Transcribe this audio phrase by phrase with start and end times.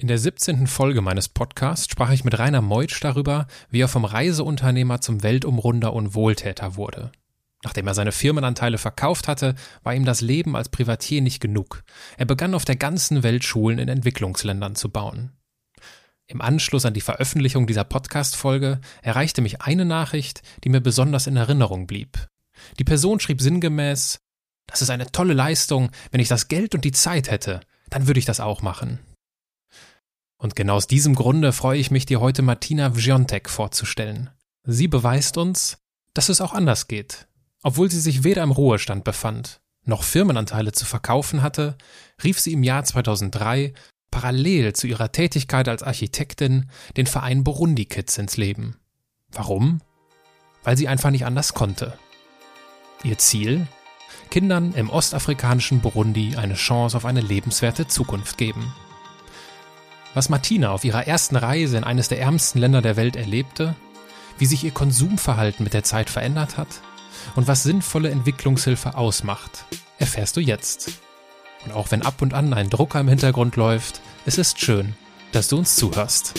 [0.00, 0.66] In der 17.
[0.66, 5.92] Folge meines Podcasts sprach ich mit Rainer Meutsch darüber, wie er vom Reiseunternehmer zum Weltumrunder
[5.92, 7.12] und Wohltäter wurde.
[7.64, 11.84] Nachdem er seine Firmenanteile verkauft hatte, war ihm das Leben als Privatier nicht genug.
[12.16, 15.32] Er begann auf der ganzen Welt Schulen in Entwicklungsländern zu bauen.
[16.26, 21.36] Im Anschluss an die Veröffentlichung dieser Podcast-Folge erreichte mich eine Nachricht, die mir besonders in
[21.36, 22.26] Erinnerung blieb.
[22.78, 24.18] Die Person schrieb sinngemäß,
[24.66, 27.60] das ist eine tolle Leistung, wenn ich das Geld und die Zeit hätte,
[27.90, 28.98] dann würde ich das auch machen.
[30.40, 34.30] Und genau aus diesem Grunde freue ich mich, dir heute Martina Wziontek vorzustellen.
[34.64, 35.76] Sie beweist uns,
[36.14, 37.28] dass es auch anders geht.
[37.62, 41.76] Obwohl sie sich weder im Ruhestand befand, noch Firmenanteile zu verkaufen hatte,
[42.24, 43.74] rief sie im Jahr 2003
[44.10, 48.76] parallel zu ihrer Tätigkeit als Architektin den Verein Burundi Kids ins Leben.
[49.30, 49.82] Warum?
[50.64, 51.98] Weil sie einfach nicht anders konnte.
[53.04, 53.66] Ihr Ziel?
[54.30, 58.72] Kindern im ostafrikanischen Burundi eine Chance auf eine lebenswerte Zukunft geben.
[60.14, 63.76] Was Martina auf ihrer ersten Reise in eines der ärmsten Länder der Welt erlebte,
[64.38, 66.68] wie sich ihr Konsumverhalten mit der Zeit verändert hat
[67.36, 69.66] und was sinnvolle Entwicklungshilfe ausmacht,
[69.98, 70.90] erfährst du jetzt.
[71.64, 74.94] Und auch wenn ab und an ein Drucker im Hintergrund läuft, es ist schön,
[75.32, 76.34] dass du uns zuhörst.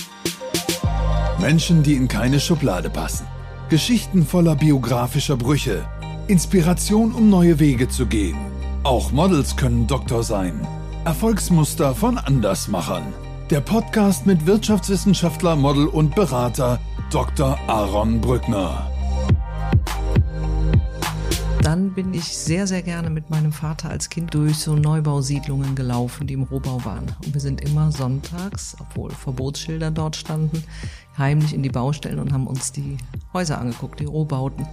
[1.40, 3.26] Menschen, die in keine Schublade passen.
[3.70, 5.88] Geschichten voller biografischer Brüche.
[6.28, 8.38] Inspiration, um neue Wege zu gehen.
[8.84, 10.68] Auch Models können Doktor sein.
[11.06, 13.14] Erfolgsmuster von Andersmachern.
[13.52, 16.80] Der Podcast mit Wirtschaftswissenschaftler, Model und Berater
[17.12, 17.60] Dr.
[17.68, 18.90] Aaron Brückner.
[21.62, 26.28] Dann bin ich sehr, sehr gerne mit meinem Vater als Kind durch so Neubausiedlungen gelaufen,
[26.28, 27.14] die im Rohbau waren.
[27.26, 30.64] Und wir sind immer sonntags, obwohl Verbotsschilder dort standen,
[31.18, 32.96] heimlich in die Baustellen und haben uns die
[33.34, 34.66] Häuser angeguckt, die Rohbauten.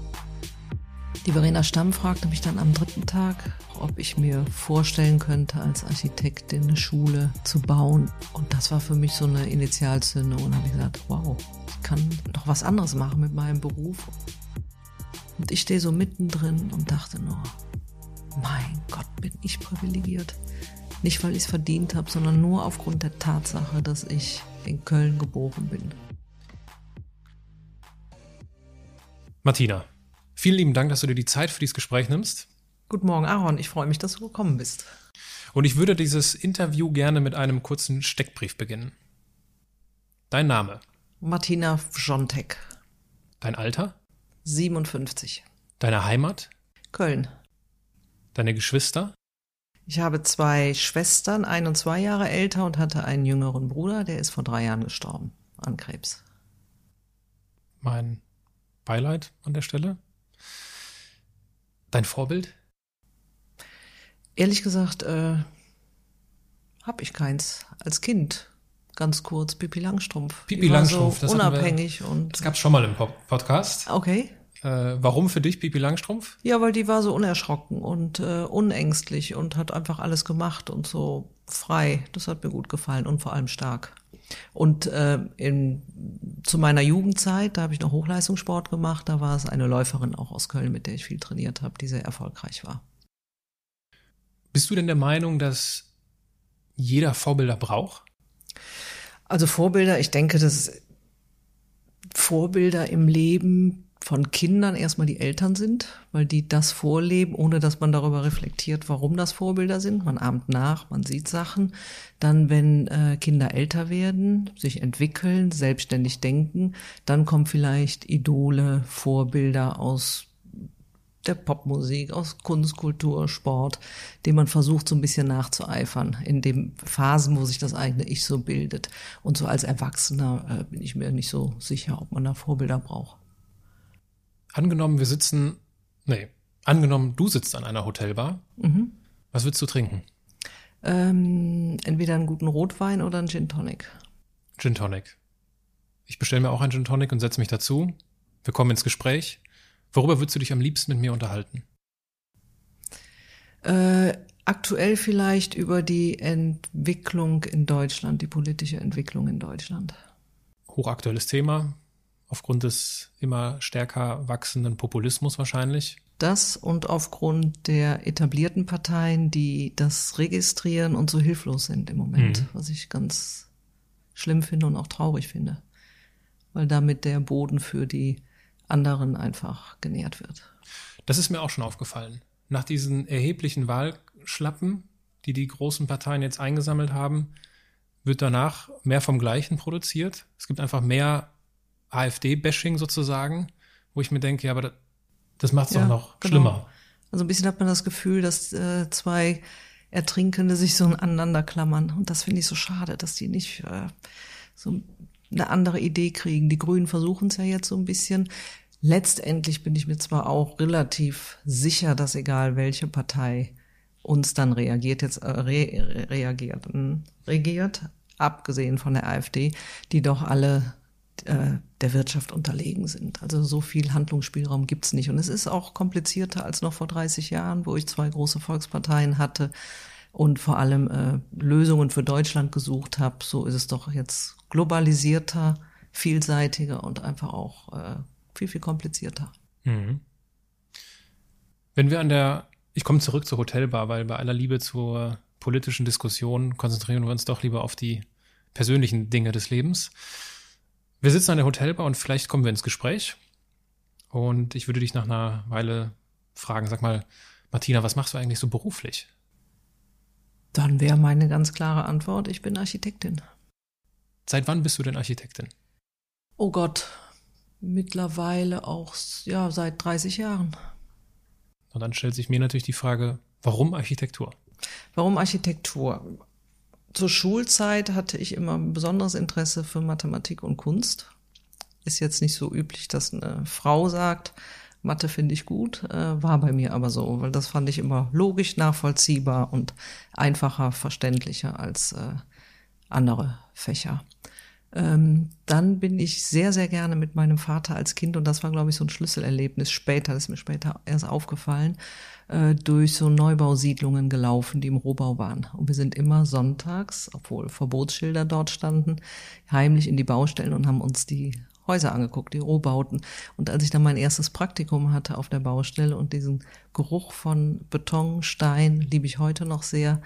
[1.26, 3.36] Die Verena Stamm fragte mich dann am dritten Tag,
[3.80, 8.10] ob ich mir vorstellen könnte, als Architektin eine Schule zu bauen.
[8.32, 10.42] Und das war für mich so eine Initialzündung.
[10.42, 11.36] Und habe ich gesagt, wow,
[11.66, 14.08] ich kann noch was anderes machen mit meinem Beruf.
[15.38, 17.42] Und ich stehe so mittendrin und dachte nur,
[18.42, 20.34] mein Gott, bin ich privilegiert.
[21.02, 25.18] Nicht, weil ich es verdient habe, sondern nur aufgrund der Tatsache, dass ich in Köln
[25.18, 25.92] geboren bin.
[29.44, 29.84] Martina,
[30.38, 32.46] vielen lieben Dank, dass du dir die Zeit für dieses Gespräch nimmst.
[32.88, 33.58] Guten Morgen, Aaron.
[33.58, 34.86] Ich freue mich, dass du gekommen bist.
[35.52, 38.92] Und ich würde dieses Interview gerne mit einem kurzen Steckbrief beginnen.
[40.30, 40.80] Dein Name?
[41.20, 42.56] Martina Wjontek.
[43.40, 43.94] Dein Alter?
[44.44, 45.44] 57.
[45.80, 46.50] Deine Heimat?
[46.92, 47.28] Köln.
[48.34, 49.14] Deine Geschwister?
[49.86, 54.18] Ich habe zwei Schwestern, ein und zwei Jahre älter und hatte einen jüngeren Bruder, der
[54.18, 56.22] ist vor drei Jahren gestorben an Krebs.
[57.80, 58.20] Mein
[58.84, 59.98] Beileid an der Stelle.
[61.90, 62.54] Dein Vorbild?
[64.36, 65.36] Ehrlich gesagt, äh,
[66.82, 67.66] habe ich keins.
[67.80, 68.50] Als Kind,
[68.94, 70.46] ganz kurz, Pipi Langstrumpf.
[70.46, 73.12] Pipi Langstrumpf, so das hatten wir- unabhängig und Das gab es schon mal im Po-
[73.28, 73.90] Podcast.
[73.90, 74.30] okay.
[74.62, 76.36] Äh, warum für dich Pipi Langstrumpf?
[76.42, 80.86] Ja, weil die war so unerschrocken und äh, unängstlich und hat einfach alles gemacht und
[80.86, 82.04] so frei.
[82.12, 83.94] Das hat mir gut gefallen und vor allem stark.
[84.52, 85.82] Und äh, in,
[86.42, 90.30] zu meiner Jugendzeit, da habe ich noch Hochleistungssport gemacht, da war es eine Läuferin auch
[90.32, 92.82] aus Köln, mit der ich viel trainiert habe, die sehr erfolgreich war.
[94.52, 95.92] Bist du denn der Meinung, dass
[96.76, 98.02] jeder Vorbilder braucht?
[99.24, 100.72] Also Vorbilder, ich denke, dass
[102.14, 107.78] Vorbilder im Leben von Kindern erstmal die Eltern sind, weil die das vorleben, ohne dass
[107.80, 110.02] man darüber reflektiert, warum das Vorbilder sind.
[110.02, 111.74] Man ahmt nach, man sieht Sachen.
[112.18, 116.72] Dann, wenn äh, Kinder älter werden, sich entwickeln, selbstständig denken,
[117.04, 120.24] dann kommen vielleicht Idole, Vorbilder aus
[121.26, 123.78] der Popmusik, aus Kunst, Kultur, Sport,
[124.24, 128.24] dem man versucht so ein bisschen nachzueifern, in den Phasen, wo sich das eigene Ich
[128.24, 128.88] so bildet.
[129.22, 132.78] Und so als Erwachsener äh, bin ich mir nicht so sicher, ob man da Vorbilder
[132.78, 133.18] braucht.
[134.58, 135.60] Angenommen, wir sitzen,
[136.04, 136.26] nee,
[136.64, 138.40] angenommen, du sitzt an einer Hotelbar.
[138.56, 138.90] Mhm.
[139.30, 140.02] Was willst du trinken?
[140.82, 143.88] Ähm, entweder einen guten Rotwein oder einen Gin Tonic.
[144.58, 145.16] Gin Tonic.
[146.06, 147.94] Ich bestelle mir auch einen Gin Tonic und setze mich dazu.
[148.42, 149.38] Wir kommen ins Gespräch.
[149.92, 151.62] Worüber würdest du dich am liebsten mit mir unterhalten?
[153.62, 154.14] Äh,
[154.44, 159.94] aktuell vielleicht über die Entwicklung in Deutschland, die politische Entwicklung in Deutschland.
[160.68, 161.74] Hochaktuelles Thema.
[162.28, 165.96] Aufgrund des immer stärker wachsenden Populismus wahrscheinlich.
[166.18, 172.42] Das und aufgrund der etablierten Parteien, die das registrieren und so hilflos sind im Moment,
[172.42, 172.48] Mhm.
[172.52, 173.48] was ich ganz
[174.14, 175.62] schlimm finde und auch traurig finde,
[176.52, 178.20] weil damit der Boden für die
[178.66, 180.52] anderen einfach genährt wird.
[181.06, 182.20] Das ist mir auch schon aufgefallen.
[182.50, 184.82] Nach diesen erheblichen Wahlschlappen,
[185.24, 187.28] die die großen Parteien jetzt eingesammelt haben,
[188.04, 190.26] wird danach mehr vom Gleichen produziert.
[190.36, 191.30] Es gibt einfach mehr
[191.90, 193.48] AfD-Bashing sozusagen,
[193.94, 194.72] wo ich mir denke, ja, aber das,
[195.38, 196.30] das macht es ja, doch noch genau.
[196.30, 196.68] schlimmer.
[197.10, 199.42] Also ein bisschen hat man das Gefühl, dass äh, zwei
[199.90, 201.92] Ertrinkende sich so aneinander klammern.
[201.96, 203.86] Und das finde ich so schade, dass die nicht äh,
[204.54, 204.80] so
[205.30, 206.48] eine andere Idee kriegen.
[206.48, 208.28] Die Grünen versuchen es ja jetzt so ein bisschen.
[208.80, 213.54] Letztendlich bin ich mir zwar auch relativ sicher, dass egal welche Partei
[214.02, 216.66] uns dann reagiert, jetzt äh, re, reagiert,
[217.26, 217.82] regiert,
[218.18, 219.52] abgesehen von der AfD,
[219.92, 220.74] die doch alle
[221.26, 223.22] äh, der Wirtschaft unterlegen sind.
[223.22, 225.10] Also so viel Handlungsspielraum gibt's nicht.
[225.10, 229.18] Und es ist auch komplizierter als noch vor 30 Jahren, wo ich zwei große Volksparteien
[229.18, 229.50] hatte
[230.12, 233.18] und vor allem äh, Lösungen für Deutschland gesucht habe.
[233.22, 235.54] So ist es doch jetzt globalisierter,
[235.92, 237.96] vielseitiger und einfach auch äh,
[238.34, 239.32] viel, viel komplizierter.
[239.64, 240.00] Mhm.
[241.74, 245.84] Wenn wir an der, ich komme zurück zur Hotelbar, weil bei aller Liebe zur politischen
[245.84, 248.02] Diskussion konzentrieren wir uns doch lieber auf die
[248.54, 249.90] persönlichen Dinge des Lebens.
[251.00, 253.16] Wir sitzen an der Hotelbar und vielleicht kommen wir ins Gespräch.
[254.08, 255.92] Und ich würde dich nach einer Weile
[256.34, 257.04] fragen, sag mal,
[257.52, 259.06] Martina, was machst du eigentlich so beruflich?
[260.52, 263.20] Dann wäre meine ganz klare Antwort, ich bin Architektin.
[264.28, 265.48] Seit wann bist du denn Architektin?
[266.36, 266.88] Oh Gott,
[267.60, 270.56] mittlerweile auch ja seit 30 Jahren.
[271.70, 274.34] Und dann stellt sich mir natürlich die Frage, warum Architektur?
[274.94, 276.27] Warum Architektur?
[276.98, 281.08] Zur Schulzeit hatte ich immer ein besonderes Interesse für Mathematik und Kunst.
[281.84, 284.32] Ist jetzt nicht so üblich, dass eine Frau sagt,
[284.82, 288.08] Mathe finde ich gut, äh, war bei mir aber so, weil das fand ich immer
[288.10, 289.74] logisch, nachvollziehbar und
[290.12, 292.14] einfacher, verständlicher als äh,
[292.88, 294.02] andere Fächer.
[294.72, 298.50] Ähm, dann bin ich sehr, sehr gerne mit meinem Vater als Kind, und das war,
[298.50, 301.76] glaube ich, so ein Schlüsselerlebnis später, das ist mir später erst aufgefallen,
[302.28, 305.46] äh, durch so Neubausiedlungen gelaufen, die im Rohbau waren.
[305.56, 308.96] Und wir sind immer sonntags, obwohl Verbotsschilder dort standen,
[309.50, 311.32] heimlich in die Baustellen und haben uns die
[311.66, 313.02] Häuser angeguckt, die Rohbauten.
[313.36, 317.60] Und als ich dann mein erstes Praktikum hatte auf der Baustelle und diesen Geruch von
[317.70, 320.00] Beton, Stein, liebe ich heute noch sehr,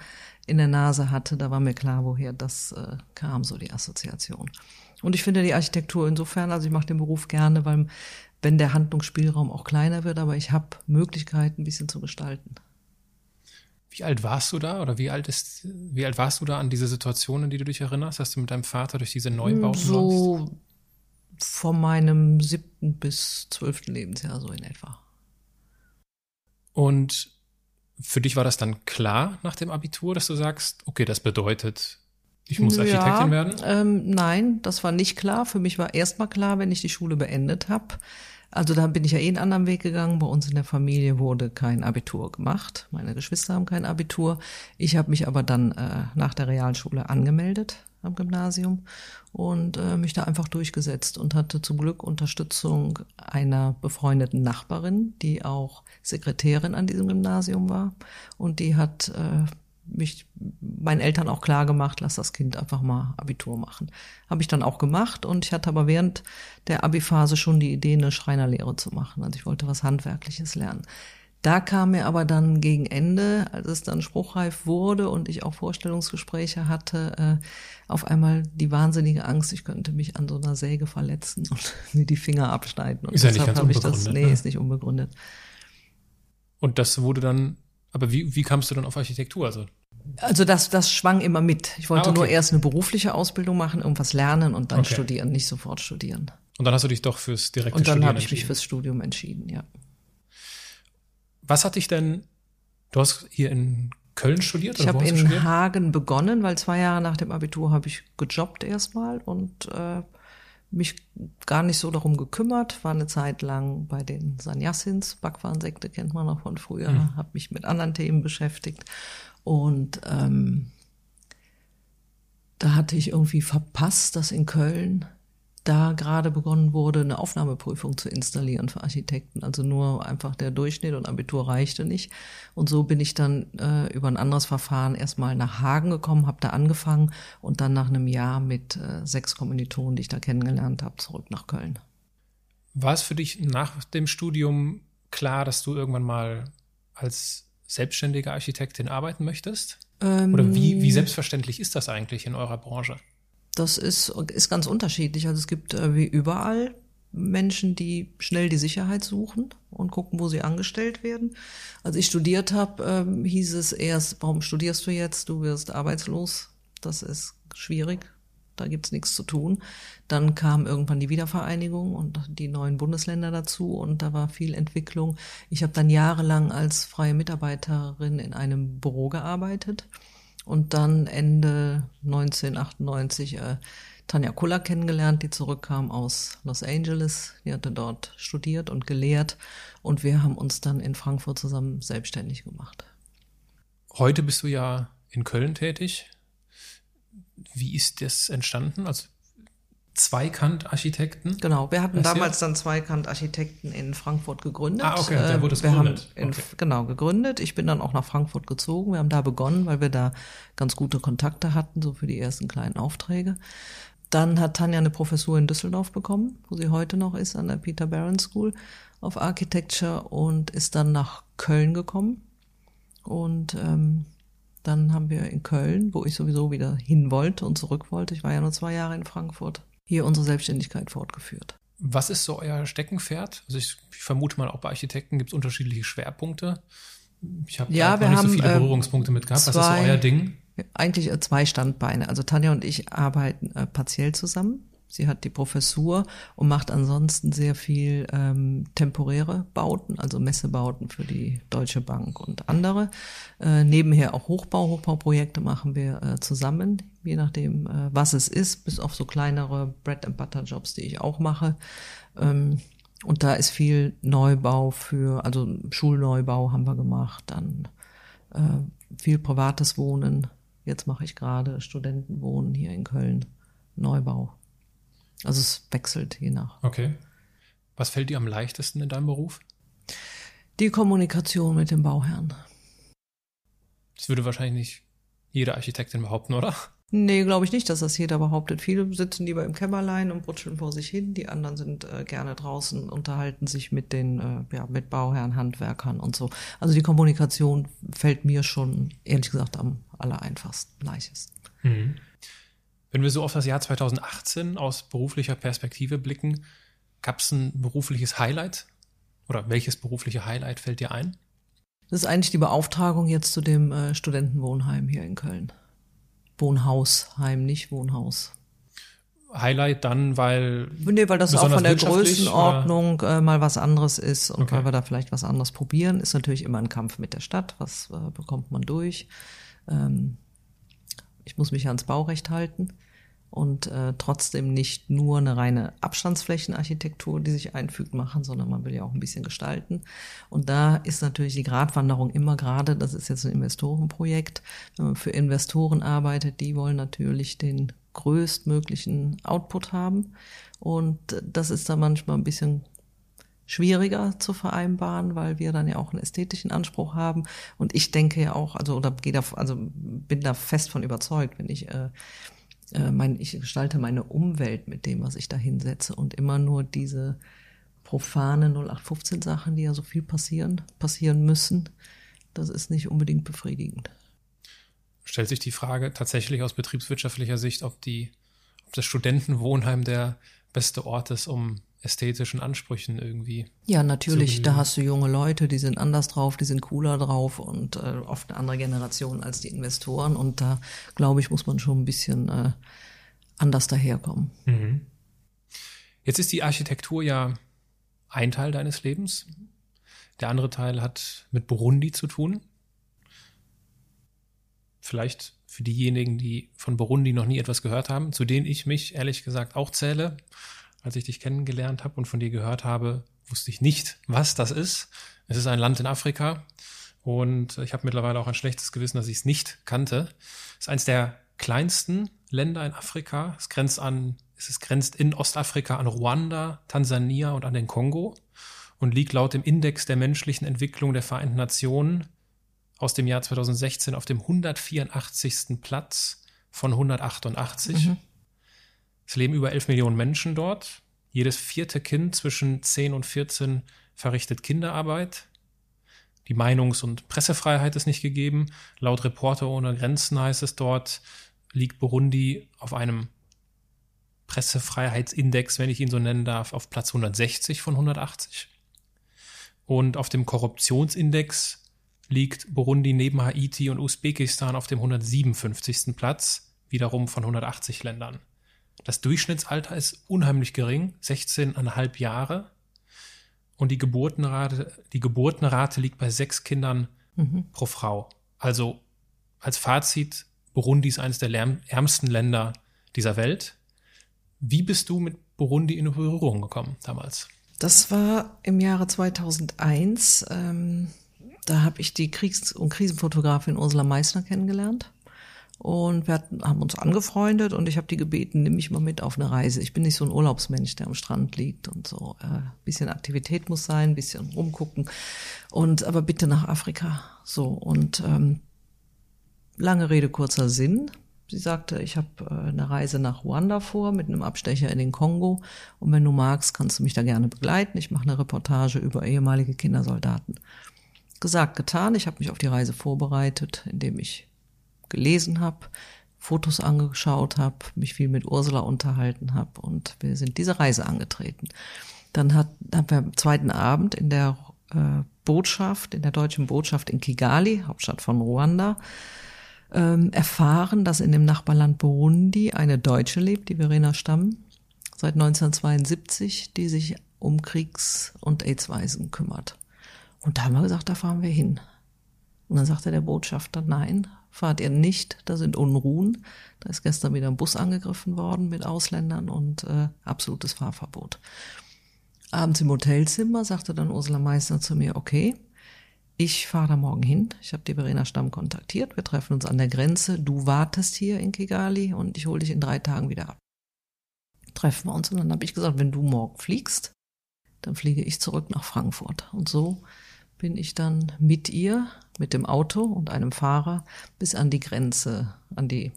[0.45, 4.51] in der Nase hatte, da war mir klar, woher das äh, kam, so die Assoziation.
[5.01, 7.87] Und ich finde die Architektur insofern, also ich mache den Beruf gerne, weil
[8.43, 12.55] wenn der Handlungsspielraum auch kleiner wird, aber ich habe Möglichkeiten, ein bisschen zu gestalten.
[13.89, 16.69] Wie alt warst du da oder wie alt ist, wie alt warst du da an
[16.69, 20.37] diese Situationen, die du dich erinnerst, dass du mit deinem Vater durch diese Neubauten So
[20.37, 20.53] läufst?
[21.39, 24.99] von meinem siebten bis zwölften Lebensjahr so in etwa.
[26.73, 27.31] Und
[27.99, 31.99] für dich war das dann klar nach dem Abitur, dass du sagst, okay, das bedeutet,
[32.47, 33.55] ich muss Architektin ja, werden?
[33.65, 35.45] Ähm, nein, das war nicht klar.
[35.45, 37.95] Für mich war erstmal klar, wenn ich die Schule beendet habe.
[38.51, 40.19] Also da bin ich ja eh einen anderen Weg gegangen.
[40.19, 42.87] Bei uns in der Familie wurde kein Abitur gemacht.
[42.91, 44.39] Meine Geschwister haben kein Abitur.
[44.77, 48.83] Ich habe mich aber dann äh, nach der Realschule angemeldet am Gymnasium
[49.31, 55.43] und äh, mich da einfach durchgesetzt und hatte zum Glück Unterstützung einer befreundeten Nachbarin, die
[55.43, 57.93] auch Sekretärin an diesem Gymnasium war
[58.37, 59.45] und die hat äh,
[59.85, 60.25] mich
[60.61, 63.91] meinen Eltern auch klar gemacht, lass das Kind einfach mal Abitur machen.
[64.29, 66.23] Habe ich dann auch gemacht und ich hatte aber während
[66.67, 69.23] der Abi-Phase schon die Idee, eine Schreinerlehre zu machen.
[69.23, 70.83] Also ich wollte was Handwerkliches lernen.
[71.43, 75.53] Da kam mir aber dann gegen Ende, als es dann spruchreif wurde und ich auch
[75.53, 77.45] Vorstellungsgespräche hatte, äh,
[77.89, 82.05] auf einmal die wahnsinnige Angst, ich könnte mich an so einer Säge verletzen und mir
[82.05, 83.09] die Finger abschneiden.
[83.09, 83.93] Und ist ja nicht ganz unbegründet.
[83.93, 84.31] Das, nee, ne?
[84.31, 85.11] ist nicht unbegründet.
[86.61, 87.57] Und das wurde dann,
[87.91, 89.45] aber wie, wie kamst du dann auf Architektur?
[89.45, 89.65] Also
[90.17, 91.77] also das, das schwang immer mit.
[91.77, 92.19] Ich wollte ah, okay.
[92.19, 94.93] nur erst eine berufliche Ausbildung machen, irgendwas lernen und dann okay.
[94.93, 96.31] studieren, nicht sofort studieren.
[96.57, 98.63] Und dann hast du dich doch fürs direkte Studieren Und dann habe ich mich fürs
[98.63, 99.63] Studium entschieden, ja.
[101.41, 102.23] Was hat dich denn,
[102.91, 104.79] du hast hier in Köln studiert?
[104.79, 105.43] Ich habe in studiert?
[105.43, 110.03] Hagen begonnen, weil zwei Jahre nach dem Abitur habe ich gejobbt erstmal und äh,
[110.69, 110.95] mich
[111.45, 116.25] gar nicht so darum gekümmert, war eine Zeit lang bei den Sanyassins, Backwarensekte kennt man
[116.25, 117.15] noch von früher, mhm.
[117.15, 118.85] habe mich mit anderen Themen beschäftigt
[119.43, 120.67] und ähm,
[122.59, 125.05] da hatte ich irgendwie verpasst, dass in Köln
[125.63, 129.43] da gerade begonnen wurde, eine Aufnahmeprüfung zu installieren für Architekten.
[129.43, 132.11] Also nur einfach der Durchschnitt und Abitur reichte nicht.
[132.53, 136.37] Und so bin ich dann äh, über ein anderes Verfahren erstmal nach Hagen gekommen, habe
[136.41, 140.83] da angefangen und dann nach einem Jahr mit äh, sechs Kommilitonen, die ich da kennengelernt
[140.83, 141.79] habe, zurück nach Köln.
[142.73, 144.81] War es für dich nach dem Studium
[145.11, 146.45] klar, dass du irgendwann mal
[146.93, 149.79] als selbstständige Architektin arbeiten möchtest?
[150.01, 152.97] Ähm, Oder wie, wie selbstverständlich ist das eigentlich in eurer Branche?
[153.55, 155.27] Das ist, ist ganz unterschiedlich.
[155.27, 156.75] Also es gibt äh, wie überall
[157.11, 161.35] Menschen, die schnell die Sicherheit suchen und gucken, wo sie angestellt werden.
[161.83, 165.29] Als ich studiert habe, ähm, hieß es erst, warum studierst du jetzt?
[165.29, 166.49] Du wirst arbeitslos.
[166.81, 168.12] Das ist schwierig.
[168.55, 169.61] Da gibt's nichts zu tun.
[170.07, 175.17] Dann kam irgendwann die Wiedervereinigung und die neuen Bundesländer dazu und da war viel Entwicklung.
[175.49, 179.87] Ich habe dann jahrelang als freie Mitarbeiterin in einem Büro gearbeitet
[180.45, 183.57] und dann Ende 1998 äh,
[184.07, 187.33] Tanja Kuller kennengelernt, die zurückkam aus Los Angeles.
[187.45, 189.37] Die hatte dort studiert und gelehrt
[189.81, 192.85] und wir haben uns dann in Frankfurt zusammen selbstständig gemacht.
[193.93, 196.09] Heute bist du ja in Köln tätig.
[197.53, 198.87] Wie ist das entstanden?
[198.87, 199.03] Also
[199.95, 201.37] Zweikant-Architekten?
[201.37, 204.83] Genau, wir hatten damals dann Zweikant-Architekten in Frankfurt gegründet.
[204.83, 206.09] Ah, okay, da wurde es wir gegründet.
[206.15, 206.41] Haben in, Okay.
[206.57, 207.39] Genau, gegründet.
[207.39, 208.93] Ich bin dann auch nach Frankfurt gezogen.
[208.93, 210.13] Wir haben da begonnen, weil wir da
[210.55, 213.37] ganz gute Kontakte hatten, so für die ersten kleinen Aufträge.
[214.09, 217.57] Dann hat Tanja eine Professur in Düsseldorf bekommen, wo sie heute noch ist, an der
[217.57, 218.53] Peter Barron School
[219.01, 222.23] of Architecture und ist dann nach Köln gekommen.
[223.03, 224.05] Und ähm,
[224.63, 228.23] dann haben wir in Köln, wo ich sowieso wieder hin wollte und zurück wollte, ich
[228.23, 231.57] war ja nur zwei Jahre in Frankfurt, hier unsere Selbstständigkeit fortgeführt.
[231.79, 233.43] Was ist so euer Steckenpferd?
[233.47, 236.63] Also ich, ich vermute mal, auch bei Architekten gibt es unterschiedliche Schwerpunkte.
[237.47, 239.41] Ich habe Ja, noch wir nicht so haben, viele ähm, Berührungspunkte mit gehabt.
[239.41, 240.37] Was ist so zwei- euer Ding?
[240.73, 242.07] Eigentlich äh, zwei Standbeine.
[242.09, 244.69] Also Tanja und ich arbeiten äh, partiell zusammen.
[244.93, 251.03] Sie hat die Professur und macht ansonsten sehr viel ähm, temporäre Bauten, also Messebauten für
[251.03, 252.91] die Deutsche Bank und andere.
[253.39, 254.67] Äh, nebenher auch Hochbau.
[254.67, 259.73] Hochbauprojekte machen wir äh, zusammen, je nachdem, äh, was es ist, bis auf so kleinere
[259.83, 261.55] Bread and Butter Jobs, die ich auch mache.
[262.15, 262.59] Ähm,
[263.03, 267.67] und da ist viel Neubau für, also Schulneubau haben wir gemacht, dann
[268.35, 270.27] äh, viel privates Wohnen.
[270.65, 273.25] Jetzt mache ich gerade Studentenwohnen hier in Köln,
[273.75, 274.35] Neubau.
[275.23, 276.61] Also es wechselt je nach.
[276.63, 276.95] Okay.
[277.75, 279.39] Was fällt dir am leichtesten in deinem Beruf?
[280.59, 282.33] Die Kommunikation mit dem Bauherrn.
[283.95, 284.83] Das würde wahrscheinlich nicht
[285.31, 286.55] jede Architektin behaupten, oder?
[286.95, 288.61] Nee, glaube ich nicht, dass das jeder behauptet.
[288.61, 291.15] Viele sitzen lieber im Kämmerlein und brutscheln vor sich hin.
[291.15, 295.99] Die anderen sind äh, gerne draußen, unterhalten sich mit den, äh, ja, mit Bauherren, Handwerkern
[295.99, 296.29] und so.
[296.59, 301.33] Also die Kommunikation fällt mir schon, ehrlich gesagt, am allereinfachsten, leichtesten.
[302.93, 306.45] Wenn wir so auf das Jahr 2018 aus beruflicher Perspektive blicken,
[307.01, 308.67] gab es ein berufliches Highlight?
[309.27, 311.17] Oder welches berufliche Highlight fällt dir ein?
[311.89, 315.51] Das ist eigentlich die Beauftragung jetzt zu dem äh, Studentenwohnheim hier in Köln.
[316.37, 318.33] Wohnhausheim, nicht Wohnhaus.
[319.33, 324.29] Highlight dann, weil Nee, weil das auch von der Größenordnung äh, mal was anderes ist
[324.29, 324.55] und Okay.
[324.57, 325.99] weil wir da vielleicht was anderes probieren.
[325.99, 327.55] Ist natürlich immer ein Kampf mit der Stadt.
[327.57, 329.07] Was äh, bekommt man durch?
[329.67, 330.17] Ähm,
[331.25, 332.69] ich muss mich ans Baurecht halten
[333.33, 338.75] und äh, trotzdem nicht nur eine reine Abstandsflächenarchitektur, die sich einfügt, machen, sondern man will
[338.75, 339.81] ja auch ein bisschen gestalten.
[340.29, 344.43] Und da ist natürlich die Gratwanderung immer gerade, das ist jetzt ein Investorenprojekt,
[344.77, 350.13] wenn man für Investoren arbeitet, die wollen natürlich den größtmöglichen Output haben.
[350.59, 352.65] Und das ist dann manchmal ein bisschen
[353.45, 357.23] schwieriger zu vereinbaren, weil wir dann ja auch einen ästhetischen Anspruch haben.
[357.57, 361.39] Und ich denke ja auch, also oder gehe da, also bin da fest von überzeugt,
[361.39, 361.89] wenn ich äh,
[362.73, 366.63] äh, mein, ich gestalte meine Umwelt mit dem, was ich da hinsetze und immer nur
[366.63, 367.19] diese
[367.83, 371.69] profane 0815 Sachen, die ja so viel passieren, passieren müssen,
[372.33, 373.91] das ist nicht unbedingt befriedigend.
[375.03, 378.11] stellt sich die Frage tatsächlich aus betriebswirtschaftlicher Sicht, ob die,
[378.65, 380.17] ob das Studentenwohnheim der
[380.53, 383.45] beste Ort ist, um ästhetischen Ansprüchen irgendwie.
[383.65, 387.39] Ja, natürlich, da hast du junge Leute, die sind anders drauf, die sind cooler drauf
[387.39, 390.15] und äh, oft eine andere Generation als die Investoren.
[390.15, 390.61] Und da,
[390.95, 392.51] glaube ich, muss man schon ein bisschen äh,
[393.37, 394.31] anders daherkommen.
[396.05, 397.33] Jetzt ist die Architektur ja
[398.07, 399.27] ein Teil deines Lebens.
[400.21, 402.41] Der andere Teil hat mit Burundi zu tun.
[404.79, 408.95] Vielleicht für diejenigen, die von Burundi noch nie etwas gehört haben, zu denen ich mich
[408.95, 410.15] ehrlich gesagt auch zähle.
[410.83, 414.51] Als ich dich kennengelernt habe und von dir gehört habe, wusste ich nicht, was das
[414.51, 414.89] ist.
[415.27, 416.43] Es ist ein Land in Afrika
[417.01, 420.09] und ich habe mittlerweile auch ein schlechtes Gewissen, dass ich es nicht kannte.
[420.59, 423.35] Es ist eines der kleinsten Länder in Afrika.
[423.37, 428.15] Es grenzt an, es grenzt in Ostafrika an Ruanda, Tansania und an den Kongo
[428.79, 432.07] und liegt laut dem Index der menschlichen Entwicklung der Vereinten Nationen
[432.77, 435.61] aus dem Jahr 2016 auf dem 184.
[435.61, 437.91] Platz von 188.
[439.05, 440.81] Es leben über 11 Millionen Menschen dort.
[441.11, 443.63] Jedes vierte Kind zwischen 10 und 14
[443.95, 445.27] verrichtet Kinderarbeit.
[446.27, 448.47] Die Meinungs- und Pressefreiheit ist nicht gegeben.
[448.79, 451.01] Laut Reporter ohne Grenzen heißt es dort,
[451.51, 453.09] liegt Burundi auf einem
[454.27, 458.47] Pressefreiheitsindex, wenn ich ihn so nennen darf, auf Platz 160 von 180.
[459.65, 461.63] Und auf dem Korruptionsindex
[462.09, 465.95] liegt Burundi neben Haiti und Usbekistan auf dem 157.
[465.95, 466.49] Platz.
[466.69, 468.19] wiederum von 180 Ländern.
[468.83, 472.51] Das Durchschnittsalter ist unheimlich gering, 16,5 Jahre.
[473.55, 477.45] Und die Geburtenrate, die Geburtenrate liegt bei sechs Kindern mhm.
[477.51, 478.09] pro Frau.
[478.39, 478.79] Also
[479.39, 481.29] als Fazit, Burundi ist eines der
[481.67, 482.53] ärmsten Länder
[482.95, 483.55] dieser Welt.
[484.39, 487.27] Wie bist du mit Burundi in Berührung gekommen damals?
[487.59, 490.25] Das war im Jahre 2001.
[490.29, 490.89] Ähm,
[491.45, 494.91] da habe ich die Kriegs- und Krisenfotografin Ursula Meissner kennengelernt.
[495.59, 499.17] Und wir haben uns angefreundet und ich habe die gebeten, nimm mich mal mit auf
[499.17, 499.61] eine Reise.
[499.61, 502.15] Ich bin nicht so ein Urlaubsmensch, der am Strand liegt und so.
[502.21, 504.89] Äh, bisschen Aktivität muss sein, bisschen rumgucken.
[505.51, 507.03] Und aber bitte nach Afrika.
[507.23, 507.45] So.
[507.45, 508.41] Und ähm,
[509.57, 510.91] lange Rede, kurzer Sinn.
[511.29, 514.91] Sie sagte, ich habe äh, eine Reise nach Ruanda vor mit einem Abstecher in den
[514.91, 515.41] Kongo.
[515.79, 517.77] Und wenn du magst, kannst du mich da gerne begleiten.
[517.77, 520.35] Ich mache eine Reportage über ehemalige Kindersoldaten.
[521.21, 521.95] Gesagt, getan.
[521.95, 524.27] Ich habe mich auf die Reise vorbereitet, indem ich
[524.93, 525.67] gelesen habe,
[526.17, 531.49] Fotos angeschaut habe, mich viel mit Ursula unterhalten habe und wir sind diese Reise angetreten.
[532.13, 534.37] Dann hat, haben wir am zweiten Abend in der
[534.71, 538.77] äh, Botschaft, in der deutschen Botschaft in Kigali, Hauptstadt von Ruanda,
[539.73, 544.37] ähm, erfahren, dass in dem Nachbarland Burundi eine Deutsche lebt, die Verena Stamm,
[544.95, 549.57] seit 1972, die sich um Kriegs- und AIDS-Waisen kümmert.
[550.21, 551.59] Und da haben wir gesagt, da fahren wir hin.
[552.47, 556.25] Und dann sagte der Botschafter, nein, fahrt ihr nicht, da sind Unruhen.
[556.59, 561.19] Da ist gestern wieder ein Bus angegriffen worden mit Ausländern und äh, absolutes Fahrverbot.
[562.31, 565.35] Abends im Hotelzimmer sagte dann Ursula Meister zu mir, okay,
[566.17, 567.29] ich fahre da morgen hin.
[567.41, 568.97] Ich habe die Verena Stamm kontaktiert.
[568.97, 570.17] Wir treffen uns an der Grenze.
[570.17, 573.37] Du wartest hier in Kigali und ich hole dich in drei Tagen wieder ab.
[574.55, 576.91] Treffen wir uns und dann habe ich gesagt, wenn du morgen fliegst,
[577.61, 579.31] dann fliege ich zurück nach Frankfurt.
[579.31, 579.83] Und so
[580.39, 581.87] bin ich dann mit ihr,
[582.19, 583.85] mit dem Auto und einem Fahrer
[584.19, 585.91] bis an die Grenze, an die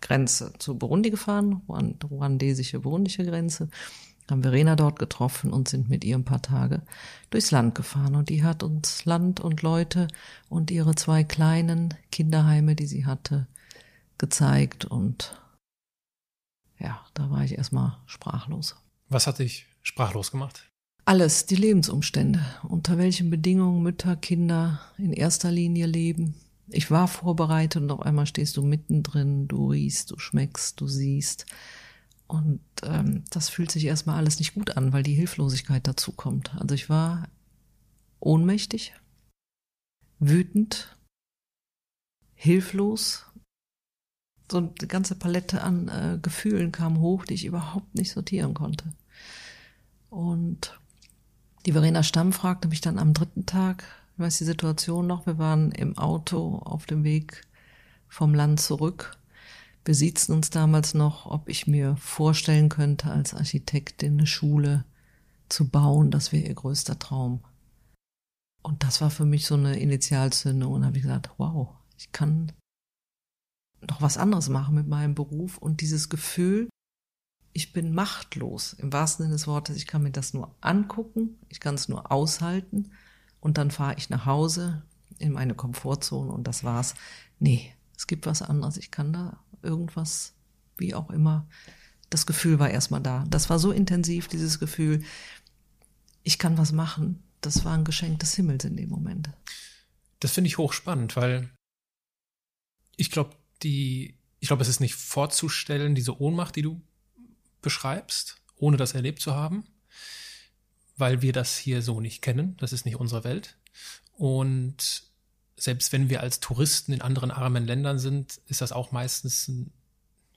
[0.00, 3.68] Grenze zu Burundi gefahren, ruandesische burundische Grenze,
[4.30, 6.82] haben Verena dort getroffen und sind mit ihr ein paar Tage
[7.30, 8.16] durchs Land gefahren.
[8.16, 10.08] Und die hat uns Land und Leute
[10.48, 13.46] und ihre zwei kleinen Kinderheime, die sie hatte,
[14.18, 14.84] gezeigt.
[14.84, 15.40] Und
[16.78, 18.76] ja, da war ich erstmal sprachlos.
[19.08, 20.70] Was hat dich sprachlos gemacht?
[21.08, 26.34] Alles, die Lebensumstände, unter welchen Bedingungen Mütter, Kinder in erster Linie leben.
[26.66, 31.46] Ich war vorbereitet und auf einmal stehst du mittendrin, du riechst, du schmeckst, du siehst.
[32.26, 36.56] Und ähm, das fühlt sich erstmal alles nicht gut an, weil die Hilflosigkeit dazu kommt.
[36.56, 37.28] Also ich war
[38.18, 38.92] ohnmächtig,
[40.18, 40.96] wütend,
[42.34, 43.26] hilflos.
[44.50, 48.92] So eine ganze Palette an äh, Gefühlen kam hoch, die ich überhaupt nicht sortieren konnte.
[50.10, 50.76] Und
[51.66, 55.36] die Verena Stamm fragte mich dann am dritten Tag, ich weiß die Situation noch, wir
[55.36, 57.44] waren im Auto auf dem Weg
[58.08, 59.18] vom Land zurück.
[59.84, 64.84] Wir siezten uns damals noch, ob ich mir vorstellen könnte, als Architektin eine Schule
[65.48, 66.10] zu bauen.
[66.10, 67.40] Das wäre ihr größter Traum.
[68.62, 70.72] Und das war für mich so eine Initialzündung.
[70.72, 72.50] Und habe ich gesagt, wow, ich kann
[73.88, 75.58] noch was anderes machen mit meinem Beruf.
[75.58, 76.68] Und dieses Gefühl,
[77.56, 79.78] ich bin machtlos im wahrsten Sinne des Wortes.
[79.78, 82.90] Ich kann mir das nur angucken, ich kann es nur aushalten
[83.40, 84.82] und dann fahre ich nach Hause
[85.18, 86.94] in meine Komfortzone und das war's.
[87.38, 88.76] Nee, es gibt was anderes.
[88.76, 90.34] Ich kann da irgendwas,
[90.76, 91.48] wie auch immer.
[92.10, 93.24] Das Gefühl war erstmal da.
[93.30, 95.02] Das war so intensiv, dieses Gefühl,
[96.24, 97.22] ich kann was machen.
[97.40, 99.30] Das war ein Geschenk des Himmels in dem Moment.
[100.20, 101.48] Das finde ich hochspannend, weil
[102.96, 106.82] ich glaube, die, ich glaube, es ist nicht vorzustellen, diese Ohnmacht, die du
[107.66, 109.66] beschreibst, ohne das erlebt zu haben,
[110.96, 112.56] weil wir das hier so nicht kennen.
[112.58, 113.56] Das ist nicht unsere Welt.
[114.12, 115.02] Und
[115.56, 119.72] selbst wenn wir als Touristen in anderen armen Ländern sind, ist das auch meistens ein,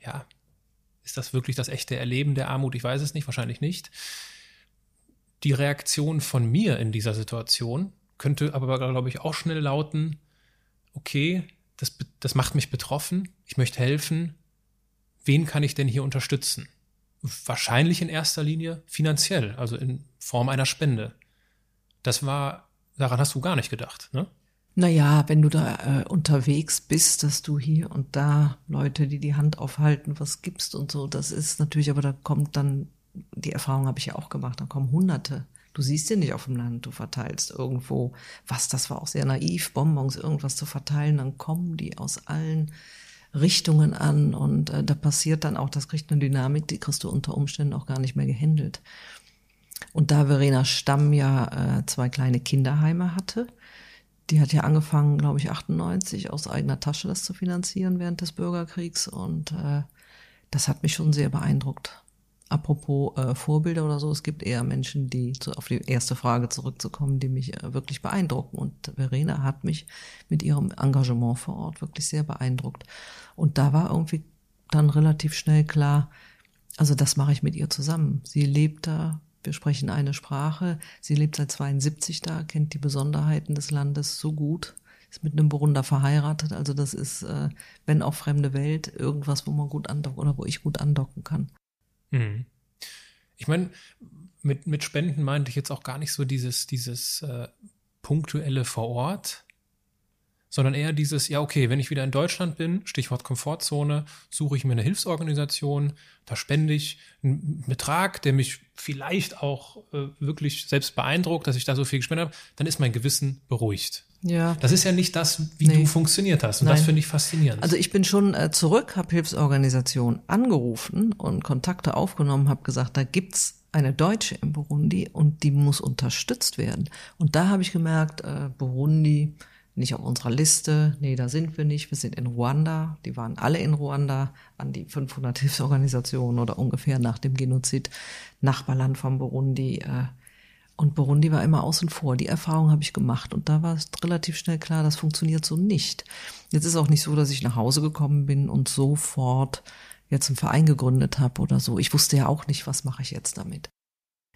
[0.04, 0.26] ja,
[1.04, 2.74] ist das wirklich das echte Erleben der Armut?
[2.74, 3.92] Ich weiß es nicht, wahrscheinlich nicht.
[5.44, 10.18] Die Reaktion von mir in dieser Situation könnte aber, glaube ich, auch schnell lauten,
[10.94, 14.34] okay, das, das macht mich betroffen, ich möchte helfen,
[15.24, 16.68] wen kann ich denn hier unterstützen?
[17.22, 21.14] Wahrscheinlich in erster Linie finanziell, also in Form einer Spende.
[22.04, 24.28] Das war, daran hast du gar nicht gedacht, ne?
[24.76, 29.36] Naja, wenn du da äh, unterwegs bist, dass du hier und da Leute, die die
[29.36, 32.88] Hand aufhalten, was gibst und so, das ist natürlich, aber da kommt dann,
[33.36, 35.46] die Erfahrung habe ich ja auch gemacht, da kommen Hunderte.
[35.74, 38.14] Du siehst ja nicht auf dem Land, du verteilst irgendwo,
[38.48, 42.72] was, das war auch sehr naiv, Bonbons, irgendwas zu verteilen, dann kommen die aus allen
[43.34, 47.10] Richtungen an und äh, da passiert dann auch, das kriegt eine Dynamik, die kriegst du
[47.10, 48.82] unter Umständen auch gar nicht mehr gehandelt.
[49.94, 53.48] Und da Verena Stamm ja äh, zwei kleine Kinderheime hatte,
[54.30, 58.32] Die hat ja angefangen, glaube ich, 98 aus eigener Tasche das zu finanzieren während des
[58.32, 59.84] Bürgerkriegs und äh,
[60.52, 62.04] das hat mich schon sehr beeindruckt.
[62.50, 66.50] Apropos äh, Vorbilder oder so, es gibt eher Menschen, die zu, auf die erste Frage
[66.50, 68.58] zurückzukommen, die mich äh, wirklich beeindrucken.
[68.58, 69.86] Und Verena hat mich
[70.30, 72.86] mit ihrem Engagement vor Ort wirklich sehr beeindruckt.
[73.36, 74.24] Und da war irgendwie
[74.72, 76.10] dann relativ schnell klar,
[76.78, 78.22] also das mache ich mit ihr zusammen.
[78.24, 83.54] Sie lebt da, wir sprechen eine Sprache, sie lebt seit 72 da, kennt die Besonderheiten
[83.54, 84.76] des Landes so gut,
[85.12, 86.52] ist mit einem Burunder verheiratet.
[86.54, 87.50] Also das ist, äh,
[87.86, 91.52] wenn auch fremde Welt, irgendwas, wo man gut andocken oder wo ich gut andocken kann.
[92.12, 92.46] Mhm.
[93.38, 93.70] Ich meine,
[94.42, 97.48] mit, mit Spenden meinte ich jetzt auch gar nicht so dieses, dieses äh,
[98.02, 99.46] punktuelle vor Ort,
[100.50, 104.66] sondern eher dieses, ja, okay, wenn ich wieder in Deutschland bin, Stichwort Komfortzone, suche ich
[104.66, 105.94] mir eine Hilfsorganisation,
[106.26, 111.66] da spende ich einen Betrag, der mich vielleicht auch äh, wirklich selbst beeindruckt, dass ich
[111.66, 114.06] da so viel gespendet habe, dann ist mein Gewissen beruhigt.
[114.22, 114.56] Ja.
[114.60, 115.76] Das ist ja nicht das, wie nee.
[115.78, 116.62] du funktioniert hast.
[116.62, 116.78] Und Nein.
[116.78, 117.64] das finde ich faszinierend.
[117.64, 123.04] Also ich bin schon äh, zurück, habe Hilfsorganisationen angerufen und Kontakte aufgenommen, habe gesagt, da
[123.04, 126.90] gibt's eine Deutsche in Burundi und die muss unterstützt werden.
[127.18, 129.36] Und da habe ich gemerkt, äh, Burundi
[129.76, 133.38] nicht auf unserer Liste, nee, da sind wir nicht, wir sind in Ruanda, die waren
[133.38, 137.90] alle in Ruanda, an die 500 Hilfsorganisationen oder ungefähr nach dem Genozid,
[138.42, 140.06] Nachbarland von Burundi, äh,
[140.80, 142.16] und Burundi war immer außen vor.
[142.16, 145.58] Die Erfahrung habe ich gemacht und da war es relativ schnell klar, das funktioniert so
[145.58, 146.06] nicht.
[146.52, 149.62] Jetzt ist auch nicht so, dass ich nach Hause gekommen bin und sofort
[150.10, 151.80] jetzt einen Verein gegründet habe oder so.
[151.80, 153.70] Ich wusste ja auch nicht, was mache ich jetzt damit.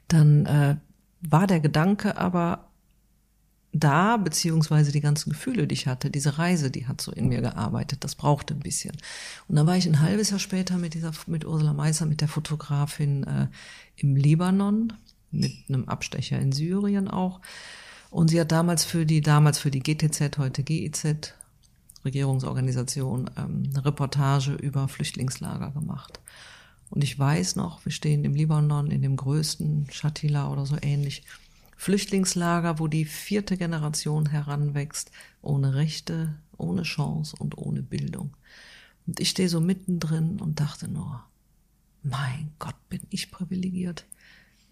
[0.10, 0.76] Dann äh,
[1.22, 2.68] war der Gedanke aber
[3.72, 7.40] da, beziehungsweise die ganzen Gefühle, die ich hatte, diese Reise, die hat so in mir
[7.40, 8.96] gearbeitet, das brauchte ein bisschen.
[9.48, 12.28] Und dann war ich ein halbes Jahr später mit dieser, mit Ursula Meiser, mit der
[12.28, 13.48] Fotografin äh,
[13.96, 14.94] im Libanon
[15.34, 17.42] mit einem Abstecher in Syrien auch.
[18.10, 21.34] Und sie hat damals für die, damals für die GTZ, heute GIZ,
[22.06, 26.20] Regierungsorganisation, ähm, eine Reportage über Flüchtlingslager gemacht.
[26.90, 31.24] Und ich weiß noch, wir stehen im Libanon in dem größten Shatila oder so ähnlich.
[31.76, 38.36] Flüchtlingslager, wo die vierte Generation heranwächst, ohne Rechte, ohne Chance und ohne Bildung.
[39.08, 41.24] Und ich stehe so mittendrin und dachte nur,
[42.04, 44.06] mein Gott, bin ich privilegiert.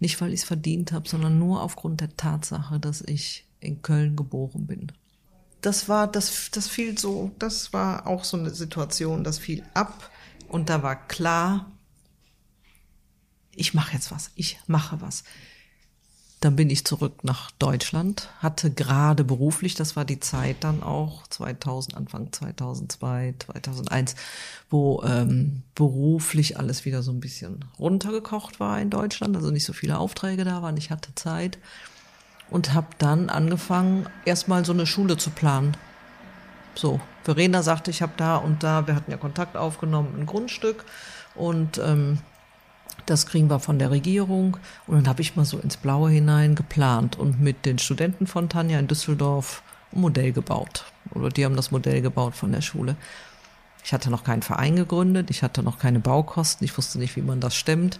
[0.02, 4.16] Nicht, weil ich es verdient habe, sondern nur aufgrund der Tatsache, dass ich in Köln
[4.16, 4.90] geboren bin.
[5.60, 10.10] Das war, das, das fiel so, das war auch so eine Situation, das fiel ab
[10.48, 11.70] und da war klar,
[13.54, 15.22] ich mache jetzt was, ich mache was.
[16.42, 21.24] Dann bin ich zurück nach Deutschland, hatte gerade beruflich, das war die Zeit dann auch
[21.28, 24.16] 2000, Anfang 2002, 2001,
[24.68, 29.72] wo ähm, beruflich alles wieder so ein bisschen runtergekocht war in Deutschland, also nicht so
[29.72, 31.58] viele Aufträge da waren, ich hatte Zeit
[32.50, 35.76] und habe dann angefangen, erstmal so eine Schule zu planen.
[36.74, 40.84] So, Verena sagte, ich habe da und da, wir hatten ja Kontakt aufgenommen, ein Grundstück
[41.36, 42.18] und ähm,
[43.06, 44.56] das kriegen wir von der Regierung.
[44.86, 48.48] Und dann habe ich mal so ins Blaue hinein geplant und mit den Studenten von
[48.48, 49.62] Tanja in Düsseldorf
[49.92, 50.84] ein Modell gebaut.
[51.14, 52.96] Oder die haben das Modell gebaut von der Schule.
[53.84, 57.22] Ich hatte noch keinen Verein gegründet, ich hatte noch keine Baukosten, ich wusste nicht, wie
[57.22, 57.98] man das stemmt.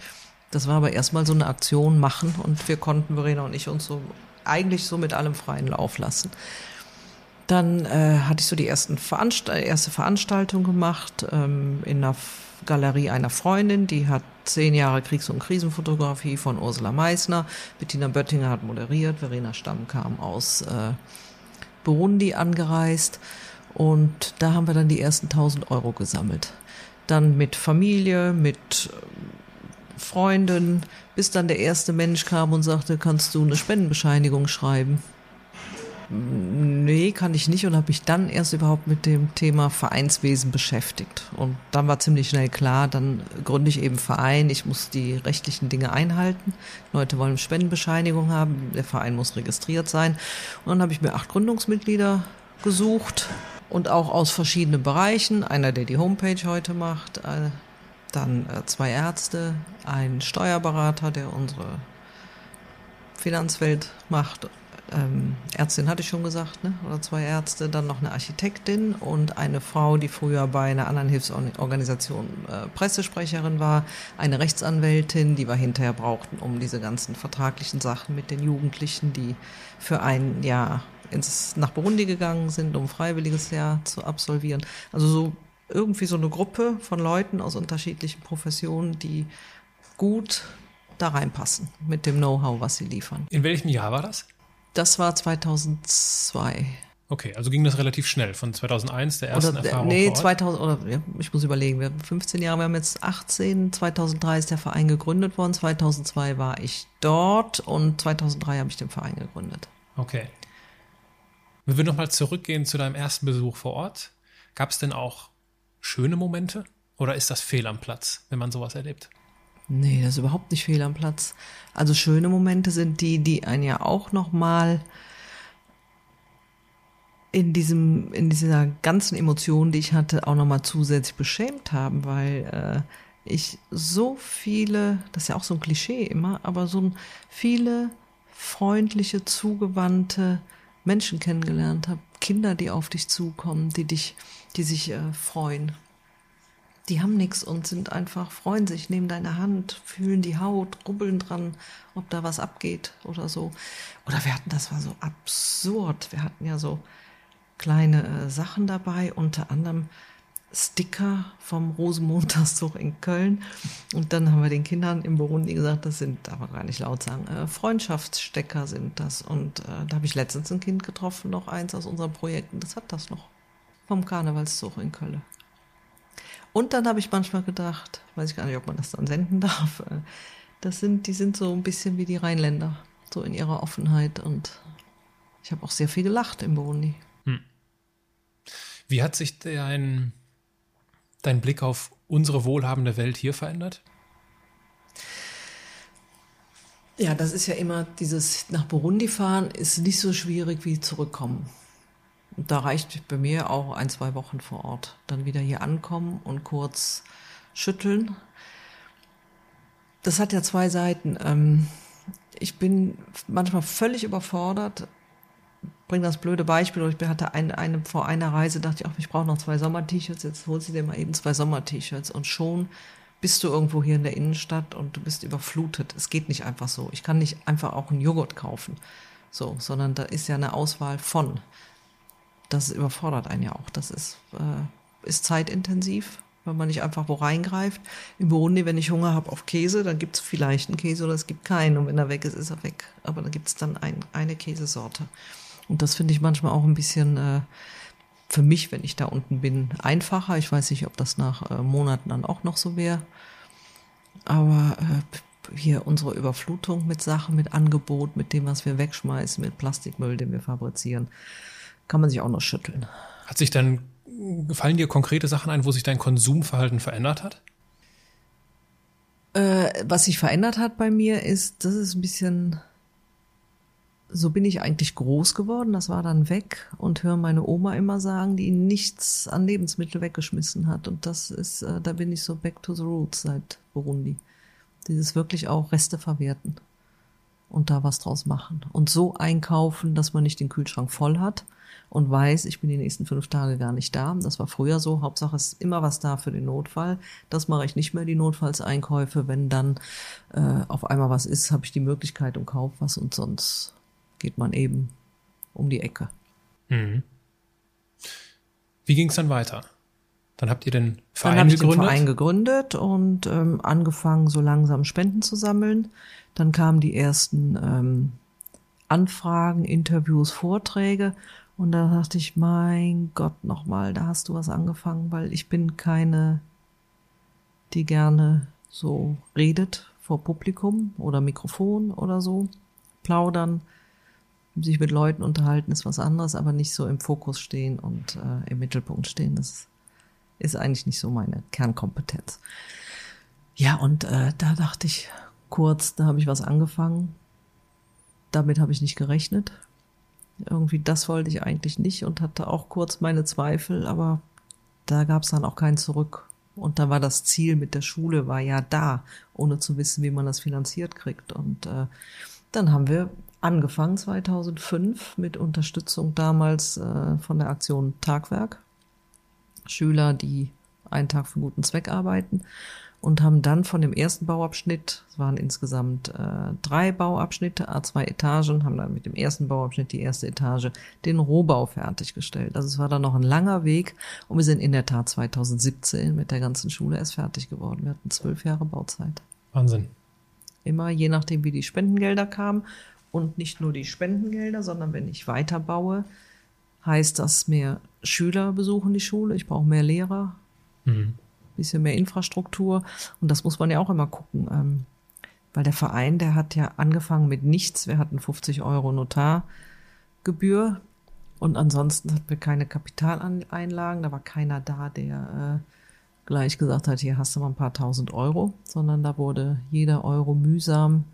[0.53, 3.87] Das war aber erstmal so eine Aktion machen und wir konnten, Verena und ich, uns
[3.87, 4.01] so
[4.45, 6.31] eigentlich so mit allem freien Lauf lassen.
[7.47, 12.15] Dann äh, hatte ich so die ersten Veranstalt erste Veranstaltung gemacht ähm, in einer
[12.67, 17.47] Galerie einer Freundin, die hat zehn Jahre Kriegs- und Krisenfotografie von Ursula Meissner.
[17.79, 20.93] Bettina Böttinger hat moderiert, Verena Stamm kam aus äh,
[21.85, 23.19] Burundi angereist
[23.75, 26.53] und da haben wir dann die ersten 1000 Euro gesammelt.
[27.07, 30.83] Dann mit Familie, mit äh, Freunden,
[31.15, 35.03] bis dann der erste Mensch kam und sagte, kannst du eine Spendenbescheinigung schreiben?
[36.15, 41.23] Nee, kann ich nicht und habe mich dann erst überhaupt mit dem Thema Vereinswesen beschäftigt.
[41.37, 45.71] Und dann war ziemlich schnell klar, dann gründe ich eben Verein, ich muss die rechtlichen
[45.71, 46.53] Dinge einhalten.
[46.93, 50.19] Leute wollen Spendenbescheinigung haben, der Verein muss registriert sein.
[50.67, 52.25] Und dann habe ich mir acht Gründungsmitglieder
[52.63, 53.31] gesucht
[53.71, 55.45] und auch aus verschiedenen Bereichen.
[55.45, 57.49] Einer, der die Homepage heute macht, äh,
[58.13, 59.55] dann äh, zwei Ärzte,
[59.87, 61.79] ein Steuerberater, der unsere
[63.17, 64.51] Finanzwelt macht
[64.95, 66.75] ähm, Ärztin hatte ich schon gesagt, ne?
[66.87, 71.09] oder zwei Ärzte, dann noch eine Architektin und eine Frau, die früher bei einer anderen
[71.09, 73.85] Hilfsorganisation äh, Pressesprecherin war,
[74.19, 79.35] eine Rechtsanwältin, die wir hinterher brauchten, um diese ganzen vertraglichen Sachen mit den Jugendlichen, die
[79.79, 84.65] für ein Jahr ins, nach Burundi gegangen sind, um freiwilliges Jahr zu absolvieren.
[84.93, 85.33] Also so
[85.69, 89.27] irgendwie so eine Gruppe von Leuten aus unterschiedlichen Professionen, die
[89.97, 90.45] gut
[90.99, 93.27] da reinpassen mit dem Know-how, was sie liefern.
[93.31, 94.27] In welchem Jahr war das?
[94.75, 96.67] Das war 2002.
[97.09, 100.19] Okay, also ging das relativ schnell von 2001, der ersten oder, Erfahrung Nee, vor Ort?
[100.19, 104.39] 2000, oder ja, ich muss überlegen, wir haben 15 Jahre, wir haben jetzt 18, 2003
[104.39, 109.15] ist der Verein gegründet worden, 2002 war ich dort und 2003 habe ich den Verein
[109.17, 109.69] gegründet.
[109.97, 110.27] Okay.
[111.67, 114.13] Wir würden nochmal zurückgehen zu deinem ersten Besuch vor Ort.
[114.55, 115.29] Gab es denn auch
[115.81, 116.65] schöne Momente?
[116.97, 119.11] Oder ist das fehl am Platz, wenn man sowas erlebt?
[119.69, 121.35] Nee, das ist überhaupt nicht fehl am Platz.
[121.75, 124.81] Also schöne Momente sind die, die einen ja auch nochmal
[127.33, 132.85] in diesem, in dieser ganzen Emotion, die ich hatte, auch nochmal zusätzlich beschämt haben, weil
[132.85, 132.93] äh,
[133.25, 136.93] ich so viele, das ist ja auch so ein Klischee immer, aber so
[137.31, 137.91] viele
[138.33, 140.41] freundliche, zugewandte
[140.85, 142.01] Menschen kennengelernt habe.
[142.21, 144.15] Kinder, die auf dich zukommen, die dich,
[144.57, 145.73] die sich äh, freuen.
[146.89, 151.21] Die haben nichts und sind einfach, freuen sich, nehmen deine Hand, fühlen die Haut, rubbeln
[151.21, 151.55] dran,
[151.95, 153.53] ob da was abgeht oder so.
[154.07, 156.09] Oder wir hatten, das war so absurd.
[156.11, 156.81] Wir hatten ja so
[157.59, 159.89] kleine äh, Sachen dabei, unter anderem
[160.55, 163.43] Sticker vom Rosenmontagszug in Köln.
[163.95, 167.03] Und dann haben wir den Kindern im Burundi gesagt, das sind, aber gar nicht laut
[167.03, 169.23] sagen, äh, Freundschaftsstecker sind das.
[169.23, 172.77] Und äh, da habe ich letztens ein Kind getroffen, noch eins aus unseren Projekten, das
[172.77, 173.29] hat das noch.
[173.89, 175.23] Vom Karnevalszug in Köln.
[176.53, 179.41] Und dann habe ich manchmal gedacht, weiß ich gar nicht, ob man das dann senden
[179.41, 180.01] darf, äh,
[180.61, 182.77] das sind, die sind so ein bisschen wie die Rheinländer,
[183.13, 184.21] so in ihrer Offenheit.
[184.21, 184.61] Und
[185.43, 186.95] ich habe auch sehr viel gelacht im Burundi.
[188.93, 190.13] Wie hat sich dein,
[191.23, 193.81] dein Blick auf unsere wohlhabende Welt hier verändert?
[196.99, 201.49] Ja, das ist ja immer dieses nach Burundi fahren ist nicht so schwierig wie zurückkommen.
[202.37, 204.97] Da reicht bei mir auch ein, zwei Wochen vor Ort.
[205.07, 207.03] Dann wieder hier ankommen und kurz
[207.55, 208.17] schütteln.
[210.03, 211.17] Das hat ja zwei Seiten.
[211.23, 211.69] Ähm,
[212.39, 212.97] ich bin
[213.29, 214.89] manchmal völlig überfordert.
[215.89, 216.95] Bring das blöde Beispiel.
[216.99, 220.23] Ich hatte eine, eine vor einer Reise dachte ich, ach, ich brauche noch zwei Sommer-T-Shirts.
[220.23, 222.69] Jetzt holst du dir mal eben zwei Sommer-T-Shirts und schon
[223.21, 225.95] bist du irgendwo hier in der Innenstadt und du bist überflutet.
[225.97, 226.89] Es geht nicht einfach so.
[226.93, 228.77] Ich kann nicht einfach auch einen Joghurt kaufen.
[229.31, 231.41] So, sondern da ist ja eine Auswahl von.
[232.53, 233.71] Das überfordert einen ja auch.
[233.73, 237.81] Das ist, äh, ist zeitintensiv, weil man nicht einfach wo reingreift.
[238.19, 241.15] Im Burundi, wenn ich Hunger habe auf Käse, dann gibt es vielleicht einen Käse oder
[241.15, 241.79] es gibt keinen.
[241.79, 242.85] Und wenn er weg ist, ist er weg.
[243.05, 245.05] Aber dann gibt es dann ein, eine Käsesorte.
[245.69, 247.41] Und das finde ich manchmal auch ein bisschen äh,
[248.29, 250.37] für mich, wenn ich da unten bin, einfacher.
[250.37, 253.01] Ich weiß nicht, ob das nach äh, Monaten dann auch noch so wäre.
[254.27, 259.57] Aber äh, hier unsere Überflutung mit Sachen, mit Angebot, mit dem, was wir wegschmeißen, mit
[259.57, 261.09] Plastikmüll, den wir fabrizieren,
[261.89, 262.87] kann man sich auch noch schütteln.
[263.27, 263.81] Hat sich dann,
[264.53, 267.43] fallen dir konkrete Sachen ein, wo sich dein Konsumverhalten verändert hat?
[269.35, 272.61] Äh, was sich verändert hat bei mir ist, das ist ein bisschen,
[274.11, 277.99] so bin ich eigentlich groß geworden, das war dann weg und höre meine Oma immer
[277.99, 280.87] sagen, die nichts an Lebensmittel weggeschmissen hat.
[280.87, 284.17] Und das ist, äh, da bin ich so back to the roots seit Burundi.
[284.87, 286.57] Dieses wirklich auch Reste verwerten
[287.49, 288.61] und da was draus machen.
[288.73, 291.45] Und so einkaufen, dass man nicht den Kühlschrank voll hat
[291.93, 294.17] und weiß, ich bin die nächsten fünf Tage gar nicht da.
[294.23, 295.03] Das war früher so.
[295.03, 296.99] Hauptsache ist immer was da für den Notfall.
[297.29, 299.29] Das mache ich nicht mehr, die Notfallseinkäufe.
[299.29, 299.79] Wenn dann
[300.33, 303.75] äh, auf einmal was ist, habe ich die Möglichkeit und kaufe was und sonst
[304.19, 304.89] geht man eben
[305.53, 306.09] um die Ecke.
[306.71, 307.03] Mhm.
[308.87, 309.61] Wie ging es dann weiter?
[310.39, 311.89] Dann habt ihr den Dann Verein habe ich den gegründet?
[311.91, 315.91] Verein gegründet und ähm, angefangen, so langsam Spenden zu sammeln.
[316.35, 318.13] Dann kamen die ersten ähm,
[318.89, 321.15] Anfragen, Interviews, Vorträge.
[321.63, 325.77] Und da dachte ich, mein Gott, nochmal, da hast du was angefangen, weil ich bin
[325.77, 326.41] keine,
[327.73, 332.49] die gerne so redet vor Publikum oder Mikrofon oder so.
[333.05, 333.61] Plaudern,
[334.57, 338.51] sich mit Leuten unterhalten ist was anderes, aber nicht so im Fokus stehen und äh,
[338.51, 339.37] im Mittelpunkt stehen.
[339.37, 339.69] Das
[340.41, 342.41] ist eigentlich nicht so meine Kernkompetenz.
[343.55, 345.11] Ja, und äh, da dachte ich
[345.49, 347.15] kurz, da habe ich was angefangen.
[348.33, 349.53] Damit habe ich nicht gerechnet.
[350.49, 354.21] Irgendwie das wollte ich eigentlich nicht und hatte auch kurz meine Zweifel, aber
[354.87, 356.29] da gab es dann auch kein Zurück.
[356.55, 360.11] Und da war das Ziel mit der Schule, war ja da, ohne zu wissen, wie
[360.11, 361.33] man das finanziert kriegt.
[361.33, 361.87] Und äh,
[362.53, 368.59] dann haben wir angefangen 2005 mit Unterstützung damals äh, von der Aktion Tagwerk.
[369.67, 370.51] Schüler, die
[370.91, 372.43] einen Tag für guten Zweck arbeiten
[373.03, 378.65] und haben dann von dem ersten Bauabschnitt, es waren insgesamt äh, drei Bauabschnitte, A2 Etagen,
[378.65, 380.71] haben dann mit dem ersten Bauabschnitt die erste Etage
[381.05, 382.55] den Rohbau fertiggestellt.
[382.55, 383.97] Also es war dann noch ein langer Weg
[384.29, 387.81] und wir sind in der Tat 2017 mit der ganzen Schule erst fertig geworden.
[387.83, 389.21] Wir hatten zwölf Jahre Bauzeit.
[389.53, 389.89] Wahnsinn.
[390.63, 392.63] Immer je nachdem, wie die Spendengelder kamen
[393.11, 396.05] und nicht nur die Spendengelder, sondern wenn ich weiterbaue,
[396.87, 400.37] heißt das mehr Schüler besuchen die Schule, ich brauche mehr Lehrer,
[400.85, 401.15] mhm.
[401.57, 402.83] Bisschen mehr Infrastruktur
[403.21, 404.49] und das muss man ja auch immer gucken.
[404.51, 404.87] Ähm,
[405.55, 407.87] weil der Verein, der hat ja angefangen mit nichts.
[407.87, 410.81] Wir hatten 50 Euro Notargebühr
[411.39, 414.03] und ansonsten hatten wir keine Kapitaleinlagen.
[414.03, 415.73] Da war keiner da, der äh,
[416.27, 420.05] gleich gesagt hat, hier hast du mal ein paar tausend Euro, sondern da wurde jeder
[420.05, 421.05] Euro mühsam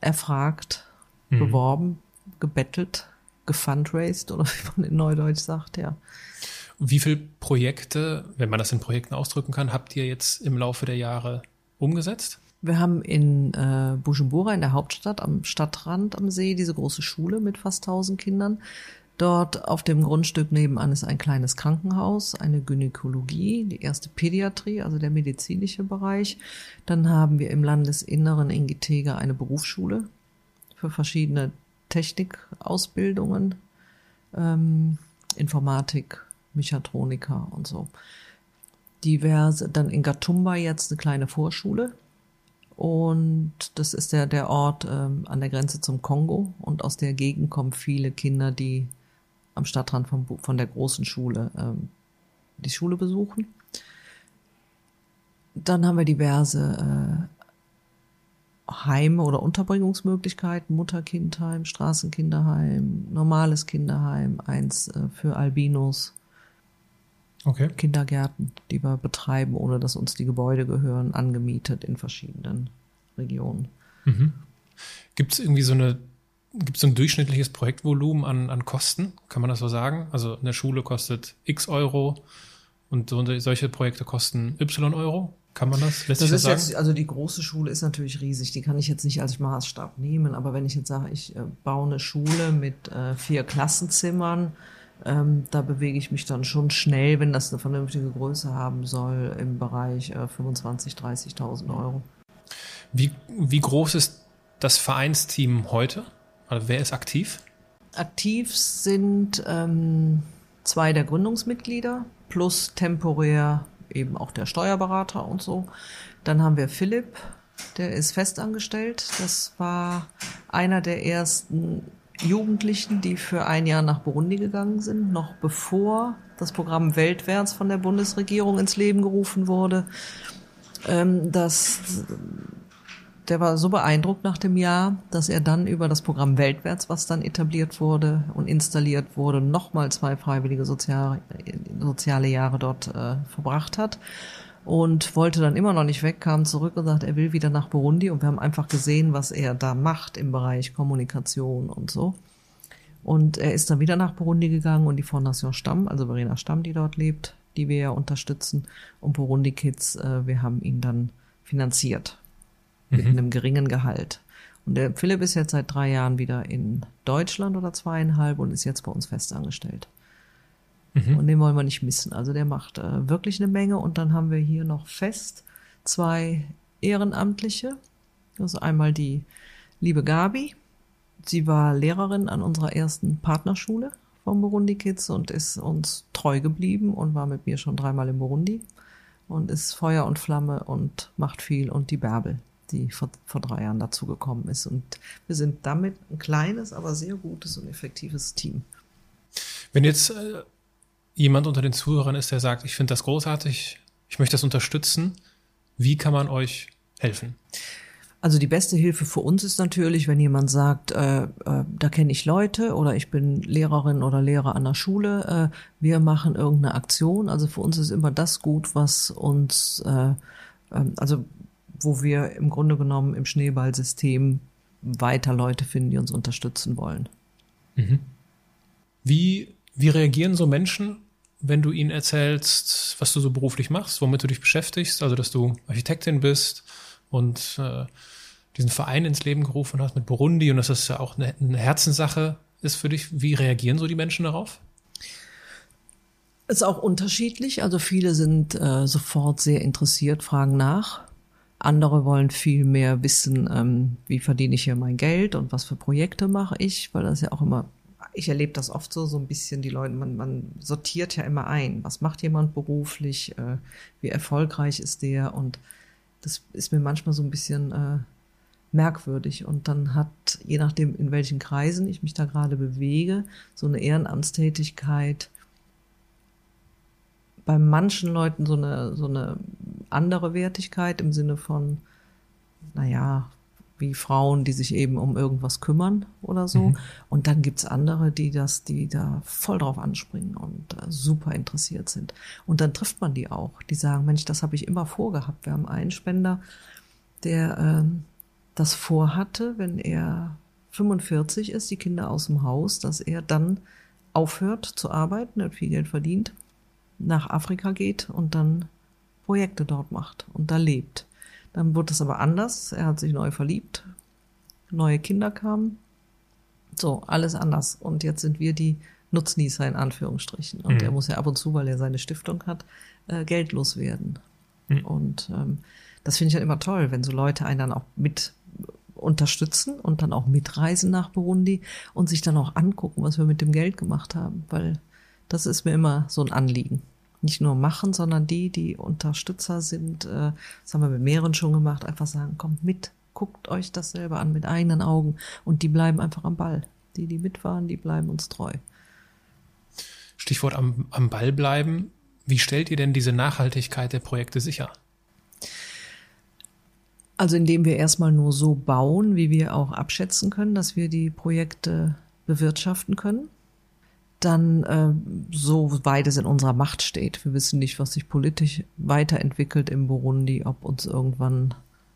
[0.00, 0.86] erfragt,
[1.30, 1.38] mhm.
[1.38, 1.98] beworben,
[2.38, 3.08] gebettelt,
[3.46, 5.96] gefundraised oder wie man in Neudeutsch sagt, ja.
[6.84, 10.84] Wie viele Projekte, wenn man das in Projekten ausdrücken kann, habt ihr jetzt im Laufe
[10.84, 11.42] der Jahre
[11.78, 12.40] umgesetzt?
[12.60, 17.38] Wir haben in äh, Bujumbura in der Hauptstadt am Stadtrand am See diese große Schule
[17.38, 18.58] mit fast 1000 Kindern.
[19.16, 24.98] Dort auf dem Grundstück nebenan ist ein kleines Krankenhaus, eine Gynäkologie, die erste Pädiatrie, also
[24.98, 26.36] der medizinische Bereich.
[26.84, 30.08] Dann haben wir im Landesinneren in Gitega eine Berufsschule
[30.74, 31.52] für verschiedene
[31.90, 33.54] Technikausbildungen,
[34.36, 34.98] ähm,
[35.36, 36.20] Informatik,
[36.54, 37.88] Mechatroniker und so.
[39.04, 41.92] Diverse, dann in Gatumba jetzt eine kleine Vorschule.
[42.76, 46.52] Und das ist der, der Ort ähm, an der Grenze zum Kongo.
[46.60, 48.86] Und aus der Gegend kommen viele Kinder, die
[49.54, 51.88] am Stadtrand von, von der großen Schule ähm,
[52.58, 53.46] die Schule besuchen.
[55.54, 57.42] Dann haben wir diverse äh,
[58.72, 66.14] Heime oder Unterbringungsmöglichkeiten, Mutter-Kind-Heim, Straßenkinderheim, normales Kinderheim, eins äh, für Albinos,
[67.44, 67.68] okay.
[67.76, 72.70] Kindergärten, die wir betreiben, ohne dass uns die Gebäude gehören, angemietet in verschiedenen
[73.18, 73.68] Regionen.
[74.04, 74.32] Mhm.
[75.14, 75.98] Gibt es irgendwie so eine
[76.54, 79.14] Gibt es ein durchschnittliches Projektvolumen an, an Kosten?
[79.30, 80.08] Kann man das so sagen?
[80.10, 82.22] Also eine Schule kostet x Euro
[82.90, 85.34] und so, solche Projekte kosten y Euro?
[85.54, 86.08] Kann man das?
[86.08, 88.52] Lässt das ist das jetzt, also die große Schule ist natürlich riesig.
[88.52, 90.34] Die kann ich jetzt nicht als Maßstab nehmen.
[90.34, 94.52] Aber wenn ich jetzt sage, ich äh, baue eine Schule mit äh, vier Klassenzimmern,
[95.04, 99.36] ähm, da bewege ich mich dann schon schnell, wenn das eine vernünftige Größe haben soll,
[99.38, 100.98] im Bereich äh, 25.000,
[101.36, 102.02] 30.000 Euro.
[102.92, 104.22] Wie, wie groß ist
[104.60, 106.04] das Vereinsteam heute?
[106.48, 107.40] Also wer ist aktiv?
[107.94, 110.22] Aktiv sind ähm,
[110.64, 115.66] zwei der Gründungsmitglieder plus temporär eben auch der Steuerberater und so.
[116.24, 117.16] Dann haben wir Philipp,
[117.76, 119.06] der ist festangestellt.
[119.18, 120.06] Das war
[120.48, 121.84] einer der ersten
[122.24, 127.68] Jugendlichen, die für ein Jahr nach Burundi gegangen sind, noch bevor das Programm Weltwärts von
[127.68, 129.86] der Bundesregierung ins Leben gerufen wurde.
[130.88, 131.80] Ähm, das
[133.28, 137.06] der war so beeindruckt nach dem Jahr, dass er dann über das Programm Weltwärts, was
[137.06, 141.22] dann etabliert wurde und installiert wurde, nochmal zwei freiwillige soziale,
[141.78, 143.98] soziale Jahre dort äh, verbracht hat
[144.64, 147.68] und wollte dann immer noch nicht weg, kam zurück und sagt, er will wieder nach
[147.68, 152.14] Burundi und wir haben einfach gesehen, was er da macht im Bereich Kommunikation und so.
[153.02, 156.62] Und er ist dann wieder nach Burundi gegangen und die Fondation Stamm, also Verena Stamm,
[156.62, 158.64] die dort lebt, die wir ja unterstützen,
[159.00, 161.10] und Burundi Kids, äh, wir haben ihn dann
[161.42, 162.18] finanziert
[162.90, 163.10] mit mhm.
[163.10, 164.20] einem geringen Gehalt.
[164.64, 168.62] Und der Philipp ist jetzt seit drei Jahren wieder in Deutschland oder zweieinhalb und ist
[168.62, 169.88] jetzt bei uns festangestellt.
[170.94, 171.18] Mhm.
[171.18, 172.12] Und den wollen wir nicht missen.
[172.12, 173.78] Also der macht äh, wirklich eine Menge.
[173.78, 175.44] Und dann haben wir hier noch fest
[175.84, 176.44] zwei
[176.80, 177.76] Ehrenamtliche.
[178.38, 179.22] Also einmal die
[179.80, 180.54] liebe Gabi.
[181.24, 183.92] Sie war Lehrerin an unserer ersten Partnerschule
[184.24, 188.18] vom Burundi Kids und ist uns treu geblieben und war mit mir schon dreimal in
[188.18, 188.60] Burundi
[189.28, 192.38] und ist Feuer und Flamme und macht viel und die Bärbel
[192.72, 194.66] die vor, vor drei Jahren dazugekommen ist.
[194.66, 194.82] Und
[195.26, 198.62] wir sind damit ein kleines, aber sehr gutes und effektives Team.
[199.72, 200.42] Wenn jetzt äh,
[201.14, 205.14] jemand unter den Zuhörern ist, der sagt, ich finde das großartig, ich möchte das unterstützen,
[205.76, 207.34] wie kann man euch helfen?
[208.20, 212.12] Also die beste Hilfe für uns ist natürlich, wenn jemand sagt, äh, äh, da kenne
[212.12, 216.76] ich Leute oder ich bin Lehrerin oder Lehrer an der Schule, äh, wir machen irgendeine
[216.76, 217.28] Aktion.
[217.28, 220.14] Also für uns ist immer das gut, was uns, äh,
[220.70, 221.24] ähm, also
[221.80, 224.38] wo wir im Grunde genommen im Schneeballsystem
[224.82, 227.08] weiter Leute finden, die uns unterstützen wollen.
[227.74, 227.98] Mhm.
[229.02, 230.98] Wie, wie reagieren so Menschen,
[231.40, 235.30] wenn du ihnen erzählst, was du so beruflich machst, womit du dich beschäftigst, also dass
[235.30, 236.62] du Architektin bist
[237.10, 237.86] und äh,
[238.56, 241.58] diesen Verein ins Leben gerufen hast mit Burundi und dass das ja auch eine, eine
[241.58, 243.20] Herzenssache ist für dich.
[243.20, 244.60] Wie reagieren so die Menschen darauf?
[246.48, 247.62] Ist auch unterschiedlich.
[247.62, 251.02] Also viele sind äh, sofort sehr interessiert, fragen nach.
[251.58, 255.76] Andere wollen viel mehr wissen, ähm, wie verdiene ich hier mein Geld und was für
[255.76, 257.70] Projekte mache ich, weil das ja auch immer,
[258.14, 261.46] ich erlebe das oft so, so ein bisschen die Leute, man, man sortiert ja immer
[261.46, 261.82] ein.
[261.84, 263.36] Was macht jemand beruflich?
[263.38, 263.56] Äh,
[264.00, 265.34] wie erfolgreich ist der?
[265.34, 265.58] Und
[266.20, 267.98] das ist mir manchmal so ein bisschen äh,
[268.72, 269.44] merkwürdig.
[269.46, 273.80] Und dann hat, je nachdem, in welchen Kreisen ich mich da gerade bewege, so eine
[273.80, 275.30] Ehrenamtstätigkeit
[277.44, 279.36] bei manchen Leuten so eine, so eine
[279.90, 281.78] andere Wertigkeit im Sinne von,
[282.74, 283.30] naja,
[283.82, 286.70] wie Frauen, die sich eben um irgendwas kümmern oder so.
[286.70, 286.76] Mhm.
[287.10, 291.90] Und dann gibt's andere, die das, die da voll drauf anspringen und äh, super interessiert
[291.90, 292.14] sind.
[292.46, 295.44] Und dann trifft man die auch, die sagen, Mensch, das habe ich immer vorgehabt.
[295.44, 296.40] Wir haben einen Spender,
[297.24, 298.04] der ähm,
[298.54, 300.36] das vorhatte, wenn er
[300.70, 303.60] 45 ist, die Kinder aus dem Haus, dass er dann
[304.14, 306.32] aufhört zu arbeiten, hat viel Geld verdient,
[306.98, 308.66] nach Afrika geht und dann
[309.26, 311.06] Projekte dort macht und da lebt.
[311.52, 312.72] Dann wurde es aber anders.
[312.72, 313.84] Er hat sich neu verliebt.
[314.70, 315.78] Neue Kinder kamen.
[316.78, 317.76] So, alles anders.
[317.78, 318.78] Und jetzt sind wir die
[319.10, 320.60] Nutznießer in Anführungsstrichen.
[320.62, 320.80] Und mhm.
[320.80, 322.64] er muss ja ab und zu, weil er seine Stiftung hat,
[323.08, 324.18] äh, geldlos werden.
[324.68, 324.86] Mhm.
[324.86, 325.58] Und ähm,
[326.04, 328.32] das finde ich halt immer toll, wenn so Leute einen dann auch mit
[328.94, 331.60] unterstützen und dann auch mitreisen nach Burundi
[331.92, 334.78] und sich dann auch angucken, was wir mit dem Geld gemacht haben, weil
[335.28, 336.82] das ist mir immer so ein Anliegen
[337.22, 341.52] nicht nur machen, sondern die, die Unterstützer sind, äh, das haben wir mit mehreren schon
[341.52, 345.68] gemacht, einfach sagen, kommt mit, guckt euch das selber an mit eigenen Augen und die
[345.68, 346.62] bleiben einfach am Ball.
[346.96, 348.52] Die, die mitfahren, die bleiben uns treu.
[350.16, 351.90] Stichwort am, am Ball bleiben.
[352.26, 354.70] Wie stellt ihr denn diese Nachhaltigkeit der Projekte sicher?
[357.16, 361.10] Also indem wir erstmal nur so bauen, wie wir auch abschätzen können, dass wir die
[361.10, 361.94] Projekte
[362.26, 363.28] bewirtschaften können
[364.24, 364.92] dann äh,
[365.34, 367.24] so weit es in unserer Macht steht.
[367.24, 371.54] Wir wissen nicht, was sich politisch weiterentwickelt im Burundi, ob uns irgendwann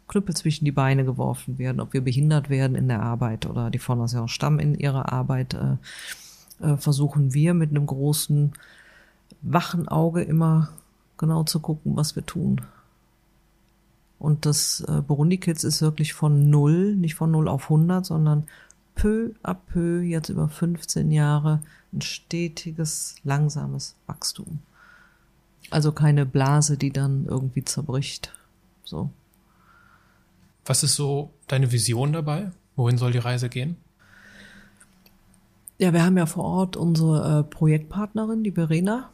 [0.08, 3.78] Knüppel zwischen die Beine geworfen werden, ob wir behindert werden in der Arbeit oder die
[3.78, 5.76] Fondation Stamm in ihrer Arbeit, äh,
[6.64, 8.52] äh, versuchen wir mit einem großen
[9.42, 10.70] wachen Auge immer
[11.18, 12.60] genau zu gucken, was wir tun.
[14.18, 18.44] Und das äh, Burundi Kids ist wirklich von null, nicht von null auf 100, sondern
[18.96, 21.60] peu à peu, jetzt über 15 Jahre,
[21.92, 24.58] ein stetiges, langsames Wachstum.
[25.70, 28.32] Also keine Blase, die dann irgendwie zerbricht.
[28.82, 29.10] So.
[30.64, 32.50] Was ist so deine Vision dabei?
[32.74, 33.76] Wohin soll die Reise gehen?
[35.78, 39.10] Ja, wir haben ja vor Ort unsere äh, Projektpartnerin, die Verena.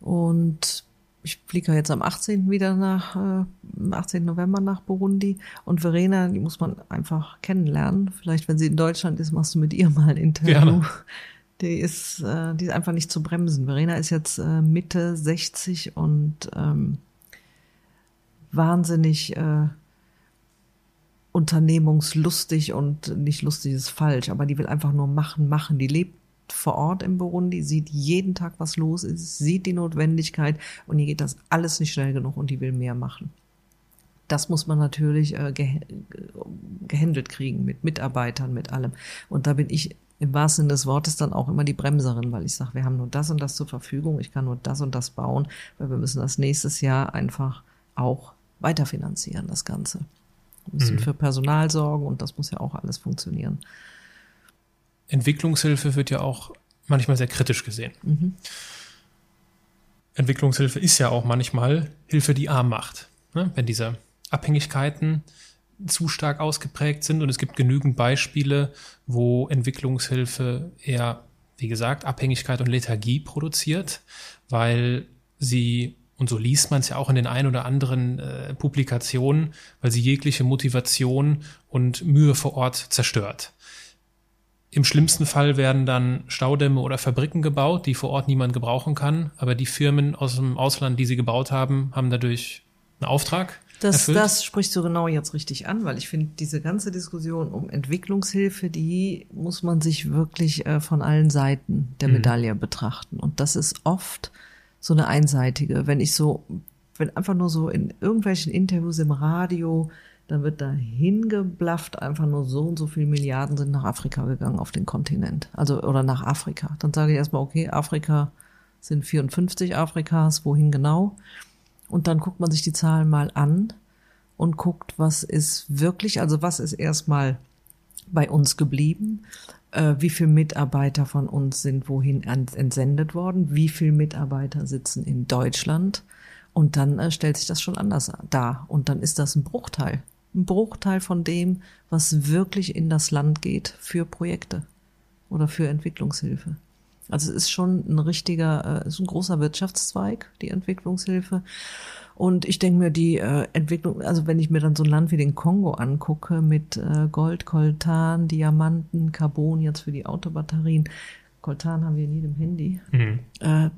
[0.00, 0.83] Und
[1.24, 2.50] ich fliege jetzt am 18.
[2.50, 4.26] wieder nach, äh, 18.
[4.26, 5.38] November nach Burundi.
[5.64, 8.10] Und Verena, die muss man einfach kennenlernen.
[8.10, 10.52] Vielleicht, wenn sie in Deutschland ist, machst du mit ihr mal ein Interview.
[10.52, 10.82] Gerne.
[11.60, 13.66] Die ist, äh, die ist einfach nicht zu bremsen.
[13.66, 16.98] Verena ist jetzt äh, Mitte 60 und ähm,
[18.50, 19.68] wahnsinnig äh,
[21.30, 25.78] unternehmungslustig und nicht lustig ist falsch, aber die will einfach nur machen, machen.
[25.78, 26.18] Die lebt
[26.52, 31.06] vor Ort im Burundi, sieht jeden Tag, was los ist, sieht die Notwendigkeit und ihr
[31.06, 33.30] geht das alles nicht schnell genug und die will mehr machen.
[34.28, 35.80] Das muss man natürlich äh, ge
[36.88, 38.92] gehandelt kriegen mit Mitarbeitern, mit allem.
[39.28, 42.44] Und da bin ich im wahrsten Sinne des Wortes dann auch immer die Bremserin, weil
[42.44, 44.94] ich sage, wir haben nur das und das zur Verfügung, ich kann nur das und
[44.94, 47.62] das bauen, weil wir müssen das nächstes Jahr einfach
[47.94, 50.00] auch weiterfinanzieren, das Ganze.
[50.66, 51.00] Wir müssen mhm.
[51.00, 53.58] für Personal sorgen und das muss ja auch alles funktionieren.
[55.08, 56.52] Entwicklungshilfe wird ja auch
[56.86, 57.92] manchmal sehr kritisch gesehen.
[58.02, 58.34] Mhm.
[60.14, 63.08] Entwicklungshilfe ist ja auch manchmal Hilfe, die arm macht.
[63.34, 63.50] Ne?
[63.54, 63.98] Wenn diese
[64.30, 65.24] Abhängigkeiten
[65.86, 68.72] zu stark ausgeprägt sind und es gibt genügend Beispiele,
[69.06, 71.24] wo Entwicklungshilfe eher,
[71.58, 74.02] wie gesagt, Abhängigkeit und Lethargie produziert,
[74.48, 75.06] weil
[75.38, 79.52] sie und so liest man es ja auch in den ein oder anderen äh, Publikationen,
[79.80, 83.52] weil sie jegliche Motivation und Mühe vor Ort zerstört.
[84.74, 89.30] Im schlimmsten Fall werden dann Staudämme oder Fabriken gebaut, die vor Ort niemand gebrauchen kann.
[89.36, 92.64] Aber die Firmen aus dem Ausland, die sie gebaut haben, haben dadurch
[93.00, 93.60] einen Auftrag.
[93.78, 97.70] Das, das sprichst du genau jetzt richtig an, weil ich finde, diese ganze Diskussion um
[97.70, 102.14] Entwicklungshilfe, die muss man sich wirklich äh, von allen Seiten der mhm.
[102.14, 102.58] Medaille mhm.
[102.58, 103.20] betrachten.
[103.20, 104.32] Und das ist oft
[104.80, 105.86] so eine einseitige.
[105.86, 106.42] Wenn ich so,
[106.96, 109.90] wenn einfach nur so in irgendwelchen Interviews im Radio
[110.26, 114.58] dann wird da hingeblafft, einfach nur so und so viele Milliarden sind nach Afrika gegangen
[114.58, 115.50] auf den Kontinent.
[115.52, 116.76] Also, oder nach Afrika.
[116.78, 118.32] Dann sage ich erstmal, okay, Afrika
[118.80, 121.16] sind 54 Afrikas, wohin genau?
[121.88, 123.72] Und dann guckt man sich die Zahlen mal an
[124.36, 127.38] und guckt, was ist wirklich, also was ist erstmal
[128.06, 129.22] bei uns geblieben,
[129.72, 135.26] äh, wie viele Mitarbeiter von uns sind wohin entsendet worden, wie viele Mitarbeiter sitzen in
[135.28, 136.02] Deutschland.
[136.54, 138.64] Und dann äh, stellt sich das schon anders dar.
[138.68, 140.02] Und dann ist das ein Bruchteil
[140.34, 144.62] ein Bruchteil von dem, was wirklich in das Land geht für Projekte
[145.30, 146.56] oder für Entwicklungshilfe.
[147.10, 151.42] Also es ist schon ein richtiger, äh, ist ein großer Wirtschaftszweig, die Entwicklungshilfe.
[152.14, 155.10] Und ich denke mir, die äh, Entwicklung, also wenn ich mir dann so ein Land
[155.10, 160.88] wie den Kongo angucke, mit äh, Gold, Coltan, Diamanten, Carbon jetzt für die Autobatterien,
[161.40, 163.18] Coltan haben wir in jedem Handy, mhm.
[163.40, 163.70] äh,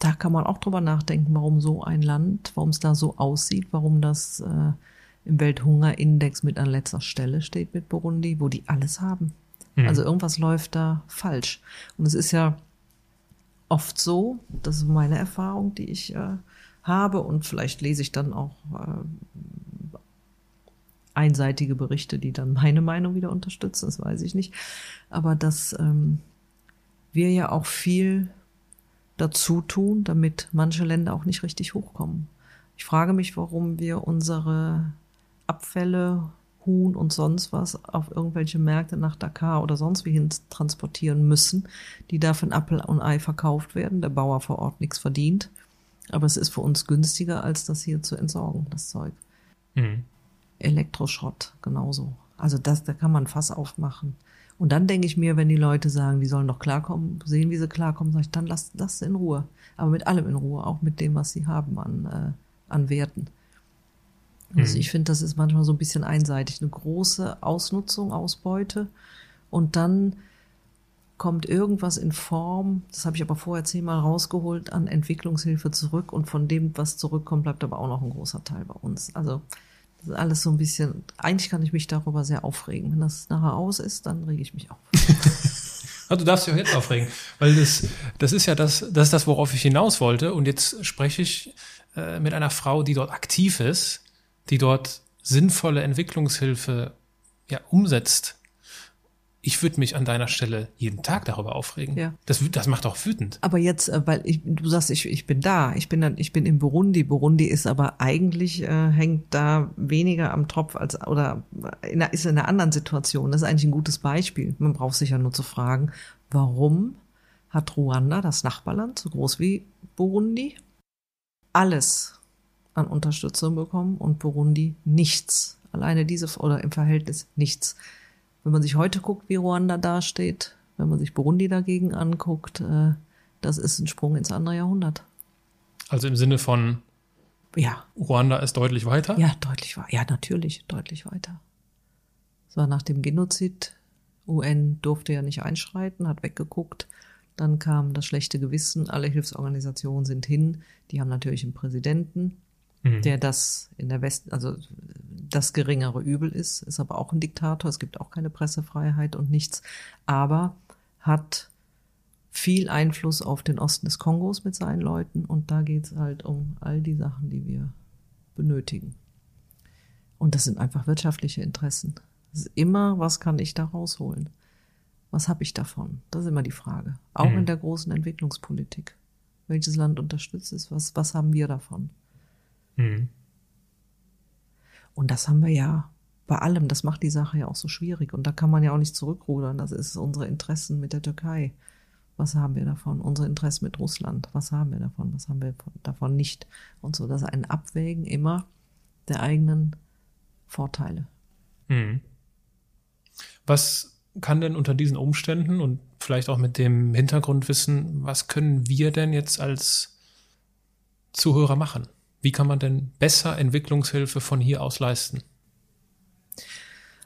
[0.00, 3.68] da kann man auch drüber nachdenken, warum so ein Land, warum es da so aussieht,
[3.70, 4.72] warum das äh,
[5.28, 9.32] im Welthungerindex mit an letzter Stelle steht mit Burundi, wo die alles haben.
[9.76, 9.86] Mhm.
[9.86, 11.60] Also irgendwas läuft da falsch.
[11.96, 12.56] Und es ist ja
[13.68, 16.36] oft so, das ist meine Erfahrung, die ich äh,
[16.82, 19.98] habe und vielleicht lese ich dann auch äh,
[21.14, 24.54] einseitige Berichte, die dann meine Meinung wieder unterstützen, das weiß ich nicht.
[25.10, 26.20] Aber dass ähm,
[27.12, 28.28] wir ja auch viel
[29.16, 32.28] dazu tun, damit manche Länder auch nicht richtig hochkommen.
[32.76, 34.92] Ich frage mich, warum wir unsere
[35.48, 36.30] Abfälle,
[36.64, 41.66] Huhn und sonst was auf irgendwelche Märkte nach Dakar oder sonst wie hin transportieren müssen,
[42.10, 45.50] die da für Apfel und Ei verkauft werden, der Bauer vor Ort nichts verdient.
[46.10, 49.12] Aber es ist für uns günstiger, als das hier zu entsorgen, das Zeug.
[49.74, 50.04] Mhm.
[50.58, 52.12] Elektroschrott genauso.
[52.36, 54.16] Also das, da kann man Fass aufmachen.
[54.58, 57.56] Und dann denke ich mir, wenn die Leute sagen, die sollen doch klarkommen, sehen, wie
[57.56, 59.44] sie klarkommen, sage ich, dann lass das in Ruhe.
[59.76, 63.28] Aber mit allem in Ruhe, auch mit dem, was sie haben an, äh, an Werten.
[64.56, 64.80] Also mhm.
[64.80, 66.60] ich finde, das ist manchmal so ein bisschen einseitig.
[66.60, 68.88] Eine große Ausnutzung, Ausbeute.
[69.50, 70.16] Und dann
[71.18, 76.12] kommt irgendwas in Form, das habe ich aber vorher zehnmal rausgeholt, an Entwicklungshilfe zurück.
[76.12, 79.14] Und von dem, was zurückkommt, bleibt aber auch noch ein großer Teil bei uns.
[79.14, 79.42] Also
[79.98, 82.92] das ist alles so ein bisschen, eigentlich kann ich mich darüber sehr aufregen.
[82.92, 84.78] Wenn das nachher aus ist, dann rege ich mich auf.
[86.08, 87.08] Also du darfst dich auch jetzt aufregen,
[87.40, 87.88] weil das,
[88.18, 90.32] das ist ja das, das ist das, worauf ich hinaus wollte.
[90.34, 91.52] Und jetzt spreche ich
[91.96, 94.02] äh, mit einer Frau, die dort aktiv ist,
[94.50, 96.92] die dort sinnvolle Entwicklungshilfe
[97.50, 98.38] ja umsetzt
[99.40, 101.96] ich würde mich an deiner Stelle jeden Tag darüber aufregen.
[101.96, 102.12] Ja.
[102.26, 103.38] Das, das macht auch wütend.
[103.40, 106.32] Aber jetzt, äh, weil ich, du sagst, ich, ich bin da, ich bin dann, ich
[106.32, 107.04] bin in Burundi.
[107.04, 111.44] Burundi ist aber eigentlich äh, hängt da weniger am Tropf als oder
[111.88, 113.30] in, ist in einer anderen Situation.
[113.30, 114.54] Das ist eigentlich ein gutes Beispiel.
[114.58, 115.92] Man braucht sich ja nur zu fragen,
[116.30, 116.96] warum
[117.48, 119.64] hat Ruanda, das Nachbarland, so groß wie
[119.96, 120.56] Burundi,
[121.52, 122.17] alles
[122.78, 125.58] an Unterstützung bekommen und Burundi nichts.
[125.72, 127.76] Alleine diese oder im Verhältnis nichts.
[128.44, 132.94] Wenn man sich heute guckt, wie Ruanda dasteht, wenn man sich Burundi dagegen anguckt, äh,
[133.40, 135.04] das ist ein Sprung ins andere Jahrhundert.
[135.88, 136.82] Also im Sinne von
[137.56, 137.84] ja.
[137.96, 139.18] Ruanda ist deutlich weiter?
[139.18, 139.92] Ja, deutlich weiter.
[139.92, 141.40] Ja, natürlich, deutlich weiter.
[142.48, 143.74] Es war nach dem Genozid.
[144.26, 146.86] UN durfte ja nicht einschreiten, hat weggeguckt.
[147.36, 148.90] Dann kam das schlechte Gewissen.
[148.90, 150.62] Alle Hilfsorganisationen sind hin.
[150.90, 152.36] Die haben natürlich einen Präsidenten,
[152.82, 153.02] mhm.
[153.02, 154.56] der das in der West, also
[155.30, 157.68] das geringere Übel ist, ist aber auch ein Diktator.
[157.68, 159.62] Es gibt auch keine Pressefreiheit und nichts,
[160.06, 160.54] aber
[161.00, 161.50] hat
[162.30, 166.24] viel Einfluss auf den Osten des Kongos mit seinen Leuten und da geht es halt
[166.24, 167.72] um all die Sachen, die wir
[168.36, 168.94] benötigen.
[170.18, 171.94] Und das sind einfach wirtschaftliche Interessen.
[172.32, 174.30] Es ist immer, was kann ich da rausholen?
[175.10, 176.02] Was habe ich davon?
[176.10, 176.94] Das ist immer die Frage.
[177.14, 177.38] Auch mhm.
[177.38, 178.94] in der großen Entwicklungspolitik.
[179.46, 180.70] Welches Land unterstützt es?
[180.70, 181.90] Was, was haben wir davon?
[182.78, 183.08] Mhm.
[184.94, 185.90] Und das haben wir ja
[186.26, 186.68] bei allem.
[186.68, 188.14] Das macht die Sache ja auch so schwierig.
[188.14, 189.58] Und da kann man ja auch nicht zurückrudern.
[189.58, 191.52] Das ist unsere Interessen mit der Türkei.
[192.16, 193.00] Was haben wir davon?
[193.00, 194.28] Unsere Interessen mit Russland.
[194.32, 195.14] Was haben wir davon?
[195.14, 196.46] Was haben wir davon nicht?
[196.80, 198.46] Und so, das ist ein Abwägen immer
[199.06, 199.76] der eigenen
[200.46, 201.06] Vorteile.
[201.68, 202.00] Hm.
[203.46, 208.90] Was kann denn unter diesen Umständen und vielleicht auch mit dem Hintergrundwissen, was können wir
[208.90, 209.98] denn jetzt als
[211.12, 211.86] Zuhörer machen?
[212.20, 215.22] Wie kann man denn besser Entwicklungshilfe von hier aus leisten?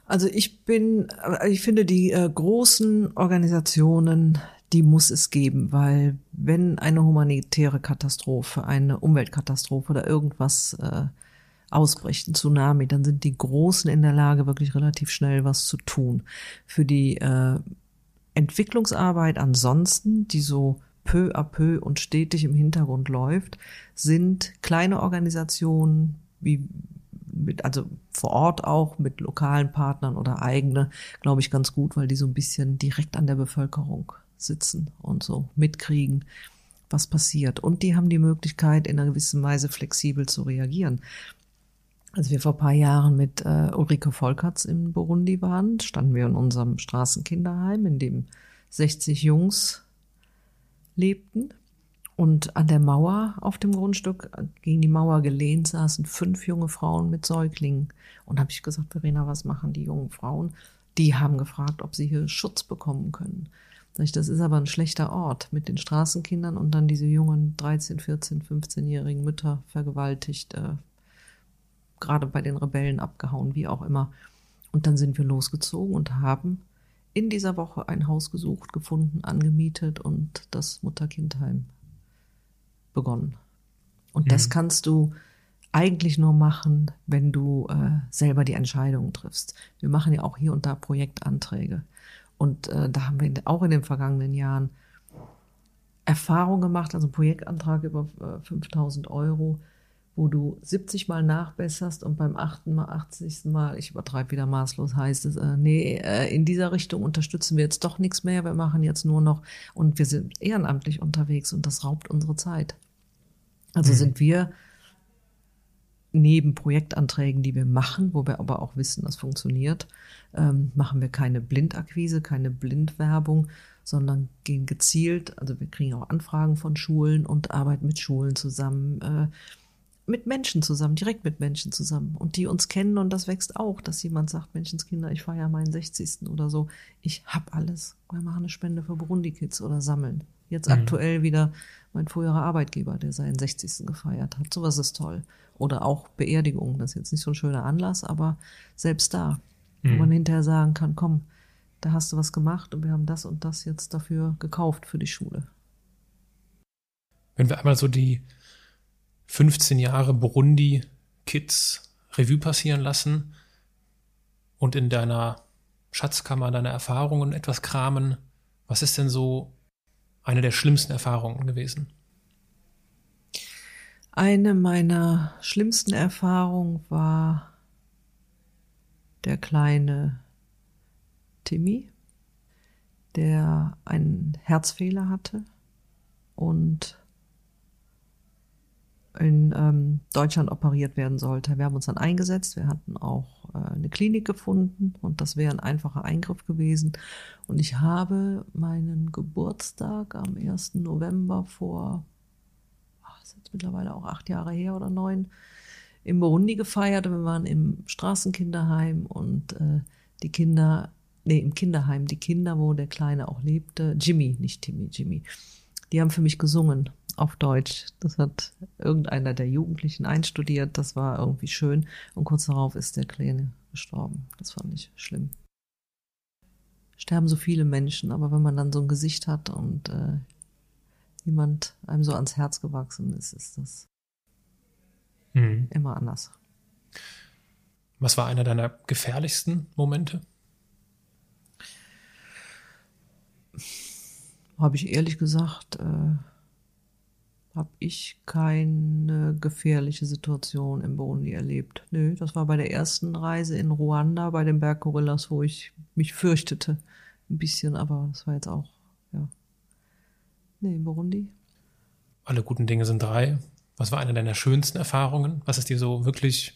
[0.05, 1.07] Also ich bin,
[1.47, 4.39] ich finde die äh, großen Organisationen,
[4.73, 11.05] die muss es geben, weil wenn eine humanitäre Katastrophe, eine Umweltkatastrophe oder irgendwas äh,
[11.69, 15.77] ausbricht, ein Tsunami, dann sind die Großen in der Lage, wirklich relativ schnell was zu
[15.77, 16.23] tun.
[16.65, 17.59] Für die äh,
[18.33, 23.57] Entwicklungsarbeit ansonsten, die so peu à peu und stetig im Hintergrund läuft,
[23.95, 26.67] sind kleine Organisationen wie
[27.33, 30.89] mit, also vor Ort auch mit lokalen Partnern oder eigene,
[31.21, 35.23] glaube ich, ganz gut, weil die so ein bisschen direkt an der Bevölkerung sitzen und
[35.23, 36.25] so mitkriegen,
[36.89, 37.59] was passiert.
[37.59, 41.01] Und die haben die Möglichkeit, in einer gewissen Weise flexibel zu reagieren.
[42.11, 46.35] Als wir vor paar Jahren mit äh, Ulrike Volkerts in Burundi waren, standen wir in
[46.35, 48.25] unserem Straßenkinderheim, in dem
[48.69, 49.83] 60 Jungs
[50.95, 51.49] lebten.
[52.15, 54.29] Und an der Mauer auf dem Grundstück,
[54.61, 57.89] gegen die Mauer gelehnt, saßen fünf junge Frauen mit Säuglingen.
[58.25, 60.53] Und habe ich gesagt, Verena, was machen die jungen Frauen?
[60.97, 63.49] Die haben gefragt, ob sie hier Schutz bekommen können.
[63.95, 68.41] Das ist aber ein schlechter Ort mit den Straßenkindern und dann diese jungen 13, 14,
[68.41, 70.75] 15-jährigen Mütter vergewaltigt, äh,
[71.99, 74.11] gerade bei den Rebellen abgehauen, wie auch immer.
[74.71, 76.61] Und dann sind wir losgezogen und haben
[77.13, 81.65] in dieser Woche ein Haus gesucht, gefunden, angemietet und das Mutter-Kind-Heim
[82.93, 83.35] begonnen.
[84.13, 84.29] Und mhm.
[84.29, 85.13] das kannst du
[85.71, 89.55] eigentlich nur machen, wenn du äh, selber die Entscheidungen triffst.
[89.79, 91.83] Wir machen ja auch hier und da Projektanträge.
[92.37, 94.69] Und äh, da haben wir auch in den vergangenen Jahren
[96.05, 99.59] Erfahrung gemacht, also Projektantrag über äh, 5000 Euro,
[100.15, 102.67] wo du 70 Mal nachbesserst und beim 8.
[102.67, 103.45] Mal, 80.
[103.45, 107.63] Mal, ich übertreibe wieder maßlos, heißt es, äh, nee, äh, in dieser Richtung unterstützen wir
[107.63, 109.41] jetzt doch nichts mehr, wir machen jetzt nur noch
[109.73, 112.75] und wir sind ehrenamtlich unterwegs und das raubt unsere Zeit.
[113.73, 113.97] Also mhm.
[113.97, 114.51] sind wir
[116.11, 119.87] neben Projektanträgen, die wir machen, wo wir aber auch wissen, das funktioniert,
[120.35, 123.47] ähm, machen wir keine Blindakquise, keine Blindwerbung,
[123.83, 129.01] sondern gehen gezielt, also wir kriegen auch Anfragen von Schulen und arbeiten mit Schulen zusammen,
[129.01, 129.27] äh,
[130.05, 133.79] mit Menschen zusammen, direkt mit Menschen zusammen und die uns kennen und das wächst auch,
[133.79, 136.27] dass jemand sagt, Menschenskinder, ich feiere meinen 60.
[136.29, 136.67] oder so,
[137.01, 140.23] ich hab alles, wir machen eine Spende für Burundi Kids oder sammeln.
[140.49, 140.73] Jetzt mhm.
[140.73, 141.53] aktuell wieder
[141.93, 143.85] mein früherer Arbeitgeber, der seinen 60.
[143.85, 144.53] gefeiert hat.
[144.53, 145.23] Sowas ist toll.
[145.57, 146.77] Oder auch Beerdigung.
[146.77, 148.37] Das ist jetzt nicht so ein schöner Anlass, aber
[148.75, 149.39] selbst da,
[149.83, 149.93] mhm.
[149.93, 151.21] wo man hinterher sagen kann, komm,
[151.81, 154.97] da hast du was gemacht und wir haben das und das jetzt dafür gekauft für
[154.97, 155.47] die Schule.
[157.35, 158.21] Wenn wir einmal so die
[159.33, 160.83] 15 Jahre Burundi
[161.25, 163.33] Kids Revue passieren lassen
[164.59, 165.37] und in deiner
[165.91, 168.17] Schatzkammer deine Erfahrungen etwas kramen,
[168.67, 169.51] was ist denn so
[170.21, 171.91] eine der schlimmsten Erfahrungen gewesen?
[174.11, 177.57] Eine meiner schlimmsten Erfahrungen war
[179.23, 180.19] der kleine
[181.43, 181.89] Timmy,
[183.15, 185.43] der einen Herzfehler hatte
[186.35, 187.02] und
[189.19, 191.57] in ähm, Deutschland operiert werden sollte.
[191.57, 192.55] Wir haben uns dann eingesetzt.
[192.55, 196.93] Wir hatten auch äh, eine Klinik gefunden und das wäre ein einfacher Eingriff gewesen.
[197.47, 200.75] Und ich habe meinen Geburtstag am 1.
[200.75, 202.05] November vor,
[203.03, 205.27] ach, ist jetzt mittlerweile auch acht Jahre her oder neun,
[206.03, 207.05] im Burundi gefeiert.
[207.05, 209.81] Wir waren im Straßenkinderheim und äh,
[210.23, 210.91] die Kinder,
[211.23, 215.23] nee, im Kinderheim, die Kinder, wo der Kleine auch lebte, Jimmy, nicht Timmy, Jimmy,
[215.91, 217.87] die haben für mich gesungen auf Deutsch.
[217.99, 220.77] Das hat irgendeiner der Jugendlichen einstudiert.
[220.77, 221.87] Das war irgendwie schön.
[222.15, 224.27] Und kurz darauf ist der Kleine gestorben.
[224.37, 225.29] Das fand ich schlimm.
[226.97, 230.19] Sterben so viele Menschen, aber wenn man dann so ein Gesicht hat und äh,
[231.25, 233.87] jemand einem so ans Herz gewachsen ist, ist das
[235.33, 235.67] mhm.
[235.69, 236.31] immer anders.
[237.99, 240.21] Was war einer deiner gefährlichsten Momente?
[244.57, 246.15] Habe ich ehrlich gesagt äh,
[247.55, 251.85] habe ich keine gefährliche Situation im Burundi erlebt.
[251.91, 256.13] Nö, das war bei der ersten Reise in Ruanda bei den Berggorillas, wo ich mich
[256.13, 256.77] fürchtete.
[257.29, 258.69] Ein bisschen, aber das war jetzt auch,
[259.11, 259.27] ja.
[260.61, 261.27] Nee, in Burundi.
[262.25, 263.37] Alle guten Dinge sind drei.
[263.77, 265.41] Was war eine deiner schönsten Erfahrungen?
[265.45, 266.53] Was ist dir so wirklich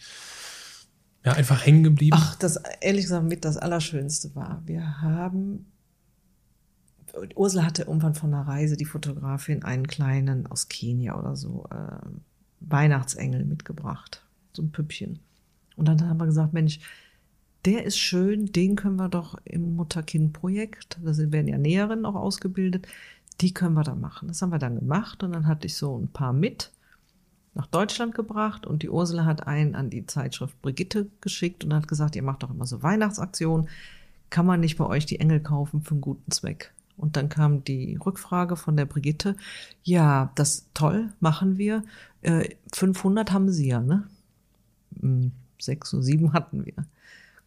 [1.24, 2.18] ja, einfach hängen geblieben?
[2.20, 4.62] Ach, das ehrlich gesagt mit das Allerschönste war.
[4.66, 5.66] Wir haben
[7.36, 12.08] Ursula hatte irgendwann von einer Reise die Fotografin einen kleinen aus Kenia oder so äh,
[12.60, 15.20] Weihnachtsengel mitgebracht, so ein Püppchen.
[15.76, 16.80] Und dann haben wir gesagt, Mensch,
[17.66, 22.88] der ist schön, den können wir doch im Mutter-Kind-Projekt, da werden ja Näherinnen auch ausgebildet,
[23.42, 24.28] die können wir da machen.
[24.28, 26.72] Das haben wir dann gemacht und dann hatte ich so ein paar mit
[27.54, 31.88] nach Deutschland gebracht und die Ursula hat einen an die Zeitschrift Brigitte geschickt und hat
[31.88, 33.68] gesagt, ihr macht doch immer so Weihnachtsaktionen,
[34.30, 36.74] kann man nicht bei euch die Engel kaufen für einen guten Zweck?
[36.98, 39.36] Und dann kam die Rückfrage von der Brigitte,
[39.84, 41.84] ja, das toll, machen wir.
[42.22, 44.08] Äh, 500 haben sie ja, ne?
[45.00, 46.74] Hm, sechs oder sieben hatten wir.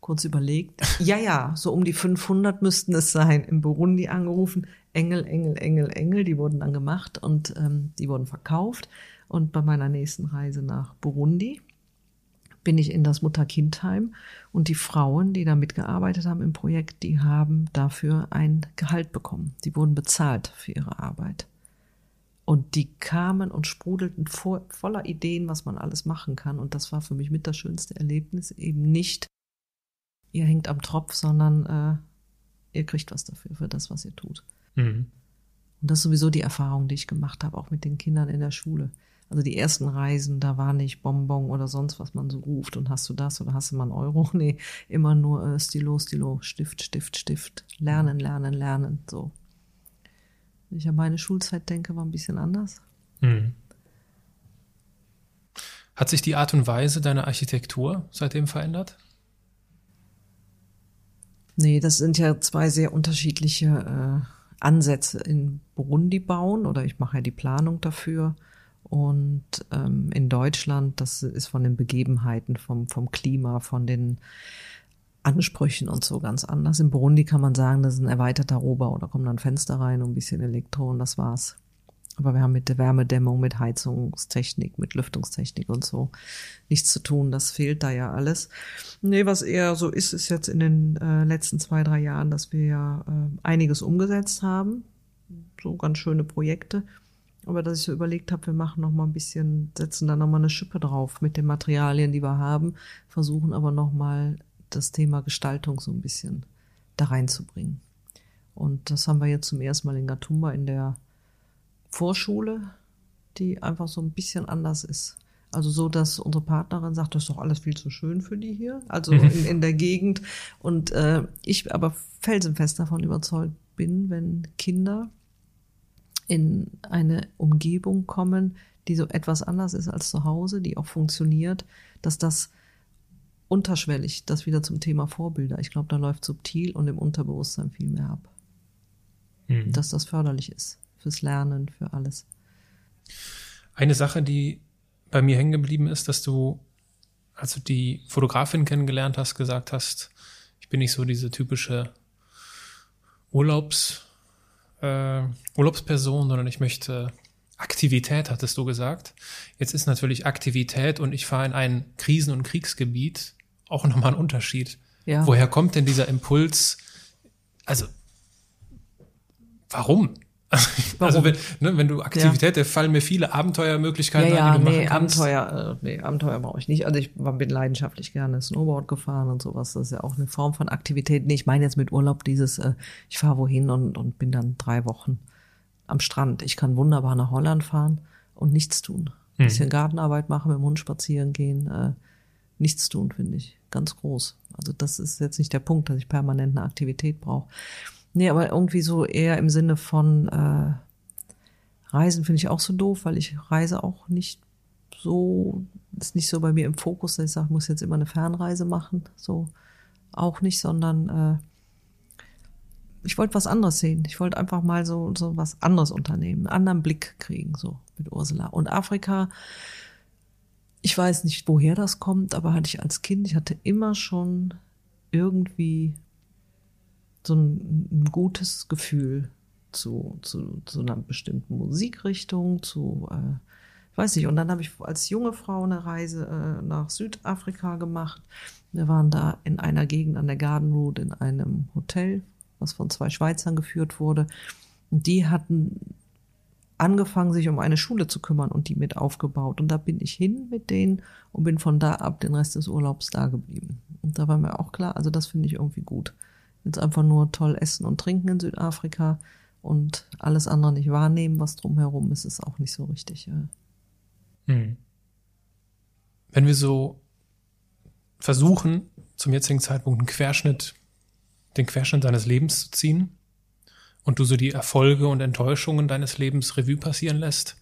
[0.01, 3.45] Kurz überlegt, ja, ja, so um die 500 müssten es sein.
[3.45, 8.27] Im Burundi angerufen, Engel, Engel, Engel, Engel, die wurden dann gemacht und ähm, die wurden
[8.27, 8.89] verkauft.
[9.29, 11.61] Und bei meiner nächsten Reise nach Burundi
[12.71, 14.15] bin ich in das Mutter-Kind-Heim
[14.53, 19.57] und die Frauen, die da mitgearbeitet haben im Projekt, die haben dafür ein Gehalt bekommen.
[19.65, 21.49] Die wurden bezahlt für ihre Arbeit.
[22.45, 26.61] Und die kamen und sprudelten vor, voller Ideen, was man alles machen kann.
[26.61, 28.53] Und das war für mich mit das schönste Erlebnis.
[28.53, 29.27] Eben nicht,
[30.31, 34.45] ihr hängt am Tropf, sondern äh, ihr kriegt was dafür, für das, was ihr tut.
[34.77, 35.07] Mhm.
[35.83, 38.39] Und das ist sowieso die Erfahrung, die ich gemacht habe, auch mit den Kindern in
[38.39, 38.93] der Schule.
[39.31, 42.91] Also die ersten Reisen, da war nicht Bonbon oder sonst was man so ruft und
[42.91, 44.29] hast du das oder hast du mal einen Euro?
[44.35, 44.59] Nee,
[44.89, 47.65] immer nur äh, Stilo, Stilo, Stift, Stift, Stift.
[47.79, 49.31] Lernen, lernen, lernen, so.
[50.69, 52.83] Wenn ich an meine Schulzeit denke, war ein bisschen anders.
[53.21, 53.55] Mhm.
[55.95, 58.97] Hat sich die Art und Weise deiner Architektur seitdem verändert?
[61.55, 64.27] Nee, das sind ja zwei sehr unterschiedliche äh,
[64.61, 68.35] Ansätze in Burundi bauen oder ich mache ja die Planung dafür.
[68.91, 74.19] Und ähm, in Deutschland, das ist von den Begebenheiten, vom, vom Klima, von den
[75.23, 76.81] Ansprüchen und so ganz anders.
[76.81, 78.99] In Burundi kann man sagen, das ist ein erweiterter Rohbau.
[78.99, 81.57] Da kommen dann Fenster rein und ein bisschen Elektro und das war's.
[82.17, 86.11] Aber wir haben mit der Wärmedämmung, mit Heizungstechnik, mit Lüftungstechnik und so
[86.69, 87.31] nichts zu tun.
[87.31, 88.49] Das fehlt da ja alles.
[89.01, 92.53] Nee, was eher so ist, ist jetzt in den äh, letzten zwei, drei Jahren, dass
[92.53, 94.85] wir ja äh, einiges umgesetzt haben.
[95.63, 96.83] So ganz schöne Projekte.
[97.51, 100.29] Aber dass ich so überlegt habe, wir machen noch mal ein bisschen, setzen da noch
[100.29, 102.75] mal eine Schippe drauf mit den Materialien, die wir haben,
[103.09, 104.39] versuchen aber noch mal
[104.71, 106.47] das Thema Gestaltung so ein bisschen
[106.97, 107.81] da reinzubringen.
[108.55, 110.97] Und das haben wir jetzt zum ersten Mal in Gatumba in der
[111.89, 112.71] Vorschule,
[113.37, 115.17] die einfach so ein bisschen anders ist.
[115.51, 118.55] Also so, dass unsere Partnerin sagt, das ist doch alles viel zu schön für die
[118.55, 120.23] hier, also in, in der Gegend.
[120.61, 125.11] Und äh, ich aber felsenfest davon überzeugt bin, wenn Kinder
[126.31, 128.57] in eine Umgebung kommen,
[128.87, 131.65] die so etwas anders ist als zu Hause, die auch funktioniert,
[132.03, 132.51] dass das
[133.49, 135.59] unterschwellig, das wieder zum Thema Vorbilder.
[135.59, 138.29] Ich glaube, da läuft subtil und im Unterbewusstsein viel mehr ab.
[139.49, 139.73] Mhm.
[139.73, 142.27] Dass das förderlich ist fürs Lernen, für alles.
[143.75, 144.61] Eine Sache, die
[145.11, 146.61] bei mir hängen geblieben ist, dass du,
[147.35, 150.11] als du die Fotografin kennengelernt hast, gesagt hast,
[150.61, 151.93] ich bin nicht so diese typische
[153.33, 154.07] Urlaubs,
[154.81, 155.23] äh,
[155.57, 157.13] Urlaubsperson, sondern ich möchte
[157.57, 159.15] Aktivität, hattest du gesagt.
[159.59, 163.35] Jetzt ist natürlich Aktivität und ich fahre in ein Krisen- und Kriegsgebiet
[163.69, 164.79] auch nochmal ein Unterschied.
[165.05, 165.27] Ja.
[165.27, 166.79] Woher kommt denn dieser Impuls?
[167.67, 167.87] Also,
[169.69, 170.15] warum?
[170.99, 172.63] Also wenn, ne, wenn du Aktivität, ja.
[172.63, 175.21] da fallen mir viele Abenteuermöglichkeiten ja, ein, die du nee, machen kannst.
[175.21, 176.87] Abenteuer, äh, nee, Abenteuer brauche ich nicht.
[176.87, 179.73] Also ich bin leidenschaftlich gerne Snowboard gefahren und sowas.
[179.75, 181.25] Das ist ja auch eine Form von Aktivität.
[181.25, 182.75] Nee, ich meine jetzt mit Urlaub dieses, äh,
[183.09, 185.21] ich fahre wohin und, und bin dann drei Wochen
[185.87, 186.43] am Strand.
[186.43, 188.01] Ich kann wunderbar nach Holland fahren
[188.35, 189.11] und nichts tun.
[189.39, 189.47] Ein hm.
[189.47, 191.93] bisschen Gartenarbeit machen, mit dem Hund spazieren gehen, äh,
[192.59, 193.57] nichts tun, finde ich.
[193.71, 194.37] Ganz groß.
[194.55, 197.49] Also das ist jetzt nicht der Punkt, dass ich permanent eine Aktivität brauche.
[198.13, 200.75] Nee, aber irgendwie so eher im Sinne von äh,
[201.95, 204.41] Reisen finde ich auch so doof, weil ich reise auch nicht
[204.97, 205.65] so,
[205.99, 208.07] ist nicht so bei mir im Fokus, dass ich sage, ich muss jetzt immer eine
[208.07, 209.05] Fernreise machen.
[209.17, 209.49] So
[210.13, 211.39] auch nicht, sondern äh,
[213.03, 214.03] ich wollte was anderes sehen.
[214.07, 218.13] Ich wollte einfach mal so, so was anderes unternehmen, einen anderen Blick kriegen, so mit
[218.13, 218.47] Ursula.
[218.47, 219.31] Und Afrika,
[220.83, 224.55] ich weiß nicht, woher das kommt, aber hatte ich als Kind, ich hatte immer schon
[225.11, 225.95] irgendwie
[227.23, 229.31] so ein, ein gutes Gefühl
[229.73, 234.27] zu, zu, zu einer bestimmten Musikrichtung, zu, äh, weiß nicht.
[234.27, 238.23] Und dann habe ich als junge Frau eine Reise äh, nach Südafrika gemacht.
[238.73, 242.23] Wir waren da in einer Gegend an der Garden Road in einem Hotel,
[242.59, 244.27] was von zwei Schweizern geführt wurde.
[244.91, 245.95] Und die hatten
[246.79, 249.61] angefangen, sich um eine Schule zu kümmern und die mit aufgebaut.
[249.61, 251.03] Und da bin ich hin mit denen
[251.33, 253.83] und bin von da ab den Rest des Urlaubs da geblieben.
[254.03, 256.15] Und da war mir auch klar, also das finde ich irgendwie gut
[256.65, 259.19] jetzt einfach nur toll essen und trinken in Südafrika
[259.63, 263.27] und alles andere nicht wahrnehmen, was drumherum ist, ist auch nicht so richtig.
[263.27, 263.49] Ja.
[264.47, 264.77] Hm.
[266.31, 267.01] Wenn wir so
[268.19, 270.75] versuchen, zum jetzigen Zeitpunkt einen Querschnitt,
[271.57, 273.19] den Querschnitt deines Lebens zu ziehen
[274.05, 277.57] und du so die Erfolge und Enttäuschungen deines Lebens Revue passieren lässt,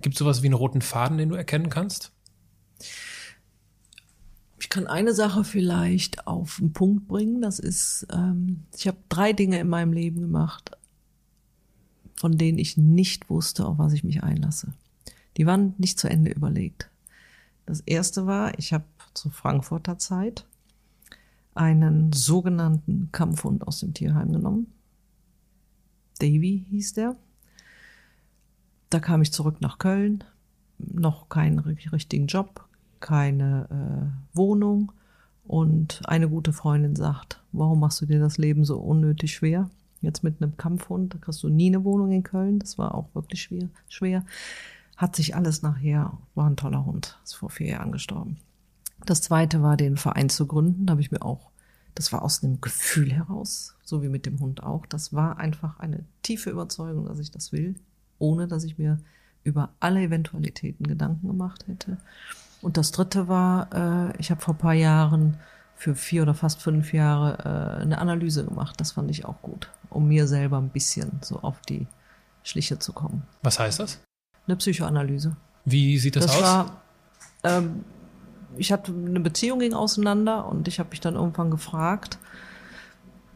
[0.00, 2.12] gibt es sowas wie einen roten Faden, den du erkennen kannst?
[4.76, 7.40] Kann eine Sache vielleicht auf den Punkt bringen.
[7.40, 10.70] Das ist, ähm, ich habe drei Dinge in meinem Leben gemacht,
[12.14, 14.74] von denen ich nicht wusste, auf was ich mich einlasse.
[15.38, 16.90] Die waren nicht zu Ende überlegt.
[17.64, 20.44] Das erste war, ich habe zur Frankfurter Zeit
[21.54, 24.66] einen sogenannten Kampfhund aus dem Tierheim genommen.
[26.18, 27.16] Davy hieß der.
[28.90, 30.22] Da kam ich zurück nach Köln,
[30.76, 32.65] noch keinen richtigen Job,
[33.00, 33.68] keine
[34.34, 34.92] äh, Wohnung
[35.46, 39.70] und eine gute Freundin sagt, warum machst du dir das Leben so unnötig schwer?
[40.00, 43.14] Jetzt mit einem Kampfhund, da kriegst du nie eine Wohnung in Köln, das war auch
[43.14, 43.68] wirklich schwer.
[43.88, 44.24] schwer.
[44.96, 48.38] Hat sich alles nachher, war ein toller Hund, ist vor vier Jahren gestorben.
[49.04, 51.50] Das zweite war, den Verein zu gründen, da habe ich mir auch,
[51.94, 54.84] das war aus einem Gefühl heraus, so wie mit dem Hund auch.
[54.86, 57.76] Das war einfach eine tiefe Überzeugung, dass ich das will,
[58.18, 58.98] ohne dass ich mir
[59.44, 61.98] über alle Eventualitäten Gedanken gemacht hätte.
[62.66, 63.68] Und das dritte war,
[64.10, 65.36] äh, ich habe vor paar Jahren
[65.76, 68.80] für vier oder fast fünf Jahre äh, eine Analyse gemacht.
[68.80, 71.86] Das fand ich auch gut, um mir selber ein bisschen so auf die
[72.42, 73.22] Schliche zu kommen.
[73.44, 74.00] Was heißt das?
[74.48, 75.36] Eine Psychoanalyse.
[75.64, 76.42] Wie sieht das, Das aus?
[76.42, 76.82] war,
[77.44, 77.84] ähm,
[78.56, 82.18] ich hatte eine Beziehung ging auseinander und ich habe mich dann irgendwann gefragt,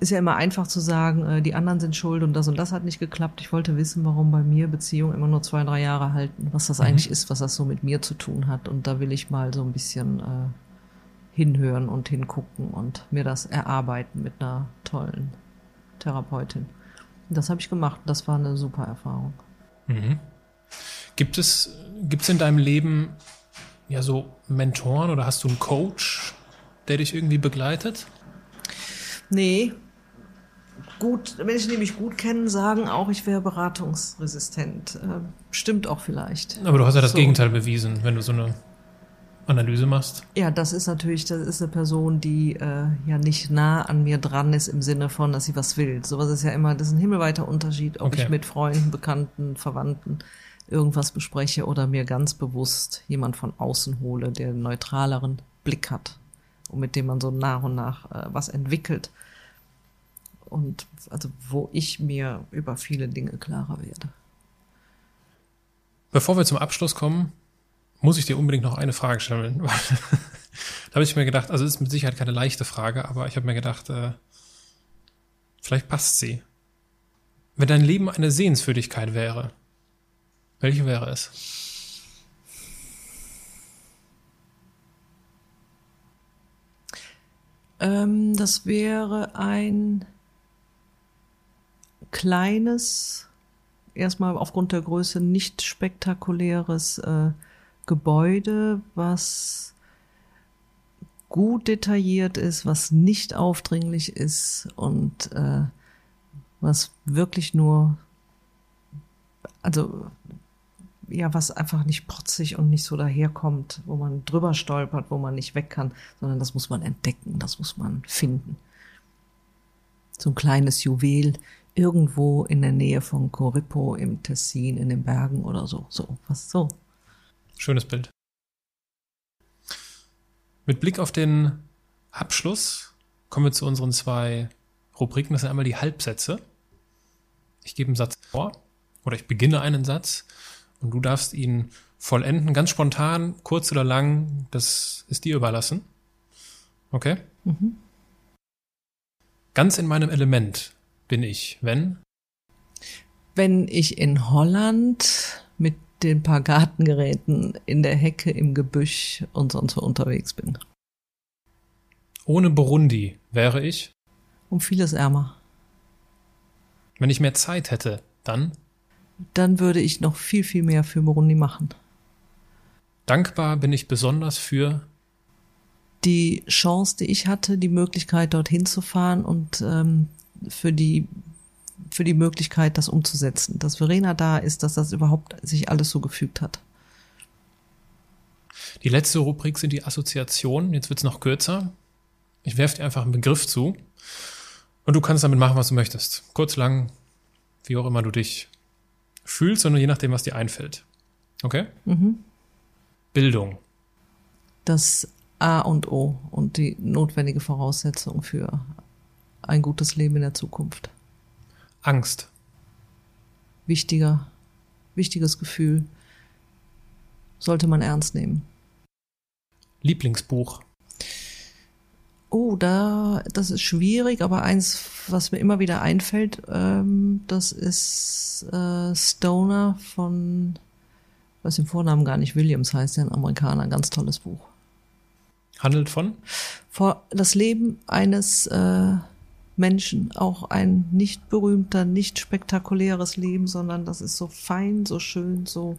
[0.00, 2.72] ist ja immer einfach zu sagen, äh, die anderen sind schuld und das und das
[2.72, 3.40] hat nicht geklappt.
[3.40, 6.80] Ich wollte wissen, warum bei mir Beziehungen immer nur zwei, drei Jahre halten, was das
[6.80, 8.68] eigentlich ist, was das so mit mir zu tun hat.
[8.68, 10.24] Und da will ich mal so ein bisschen äh,
[11.32, 15.30] hinhören und hingucken und mir das erarbeiten mit einer tollen
[15.98, 16.66] Therapeutin.
[17.28, 18.00] Das habe ich gemacht.
[18.06, 19.34] Das war eine super Erfahrung.
[21.16, 23.10] Gibt es, gibt es in deinem Leben
[23.88, 26.34] ja so Mentoren oder hast du einen Coach,
[26.88, 28.06] der dich irgendwie begleitet?
[29.28, 29.72] Nee.
[30.98, 34.96] Gut, Menschen, die mich gut kennen, sagen auch, ich wäre beratungsresistent.
[34.96, 35.20] Äh,
[35.50, 36.60] stimmt auch vielleicht.
[36.64, 37.18] Aber du hast ja das So.
[37.18, 38.54] Gegenteil bewiesen, wenn du so eine
[39.46, 40.24] Analyse machst.
[40.36, 44.18] Ja, das ist natürlich, das ist eine Person, die äh, ja nicht nah an mir
[44.18, 46.04] dran ist im Sinne von, dass sie was will.
[46.04, 48.22] Sowas ist ja immer, das ist ein himmelweiter Unterschied, ob Okay.
[48.22, 50.18] ich mit Freunden, Bekannten, Verwandten
[50.68, 56.16] irgendwas bespreche oder mir ganz bewusst jemand von außen hole, der einen neutraleren Blick hat
[56.68, 59.10] und mit dem man so nach und nach äh, was entwickelt.
[60.50, 64.08] Und also wo ich mir über viele Dinge klarer werde.
[66.10, 67.32] Bevor wir zum Abschluss kommen,
[68.00, 69.58] muss ich dir unbedingt noch eine Frage stellen.
[69.62, 73.36] da habe ich mir gedacht, also es ist mit Sicherheit keine leichte Frage, aber ich
[73.36, 74.12] habe mir gedacht, äh,
[75.62, 76.42] vielleicht passt sie.
[77.56, 79.52] Wenn dein Leben eine Sehenswürdigkeit wäre,
[80.58, 81.30] welche wäre es?
[87.80, 90.04] Ähm, das wäre ein
[92.10, 93.28] kleines,
[93.94, 97.30] erstmal aufgrund der Größe nicht spektakuläres äh,
[97.86, 99.74] Gebäude, was
[101.28, 105.62] gut detailliert ist, was nicht aufdringlich ist und äh,
[106.60, 107.96] was wirklich nur,
[109.62, 110.10] also
[111.08, 115.34] ja, was einfach nicht protzig und nicht so daherkommt, wo man drüber stolpert, wo man
[115.34, 118.56] nicht weg kann, sondern das muss man entdecken, das muss man finden.
[120.18, 121.34] So ein kleines Juwel
[121.74, 126.50] irgendwo in der Nähe von Corippo im Tessin in den Bergen oder so, so, was
[126.50, 126.68] so.
[127.56, 128.10] Schönes Bild.
[130.66, 131.60] Mit Blick auf den
[132.10, 132.94] Abschluss
[133.28, 134.48] kommen wir zu unseren zwei
[134.98, 135.32] Rubriken.
[135.32, 136.40] Das sind einmal die Halbsätze.
[137.64, 138.52] Ich gebe einen Satz vor
[139.04, 140.26] oder ich beginne einen Satz
[140.80, 144.46] und du darfst ihn vollenden, ganz spontan, kurz oder lang.
[144.50, 145.84] Das ist dir überlassen.
[146.90, 147.18] Okay?
[149.54, 150.72] Ganz in meinem Element
[151.10, 151.98] bin ich, wenn
[153.34, 159.76] Wenn ich in Holland mit den paar Gartengeräten in der Hecke, im Gebüsch und sonst
[159.76, 160.56] wo unterwegs bin.
[162.24, 163.90] ohne Burundi wäre ich,
[164.50, 165.36] Um vieles ärmer.
[167.00, 168.52] wenn ich mehr Zeit hätte, dann
[169.34, 171.70] Dann würde ich noch viel, viel mehr für Burundi machen.
[173.06, 174.86] dankbar bin ich besonders für
[176.04, 180.08] die Chance, die ich hatte, die Möglichkeit, dorthin zu fahren und ähm,
[180.48, 181.06] für die
[181.90, 183.58] für die Möglichkeit, das umzusetzen.
[183.58, 186.60] Dass Verena da ist, dass das überhaupt sich alles so gefügt hat.
[188.82, 190.74] Die letzte Rubrik sind die Assoziationen.
[190.74, 191.72] Jetzt wird's noch kürzer.
[192.42, 193.76] Ich werfe dir einfach einen Begriff zu
[194.84, 196.24] und du kannst damit machen, was du möchtest.
[196.32, 196.90] Kurz, lang,
[197.64, 198.48] wie auch immer du dich
[199.24, 200.84] fühlst, sondern je nachdem, was dir einfällt.
[201.42, 201.66] Okay?
[203.12, 203.58] Bildung,
[204.64, 208.60] Das A und O und die notwendige Voraussetzung für
[209.50, 210.90] ein gutes Leben in der Zukunft.
[211.82, 212.28] Angst,
[213.66, 214.26] Wichtiger,
[214.94, 215.84] wichtiges Gefühl.
[217.38, 218.42] Sollte man ernst nehmen.
[219.82, 220.60] Lieblingsbuch,
[222.32, 228.46] Oh, da, das ist schwierig, aber eins, was mir immer wieder einfällt, ähm, das ist
[228.52, 230.56] äh, Stoner von,
[231.42, 234.38] weiß den Vornamen gar nicht, Williams heißt der, ein Amerikaner, ganz tolles Buch.
[235.58, 236.14] handelt von
[236.68, 238.94] Vor das Leben eines äh,
[239.60, 245.46] Menschen, auch ein nicht berühmter, nicht spektakuläres Leben, sondern das ist so fein, so schön,
[245.46, 245.78] so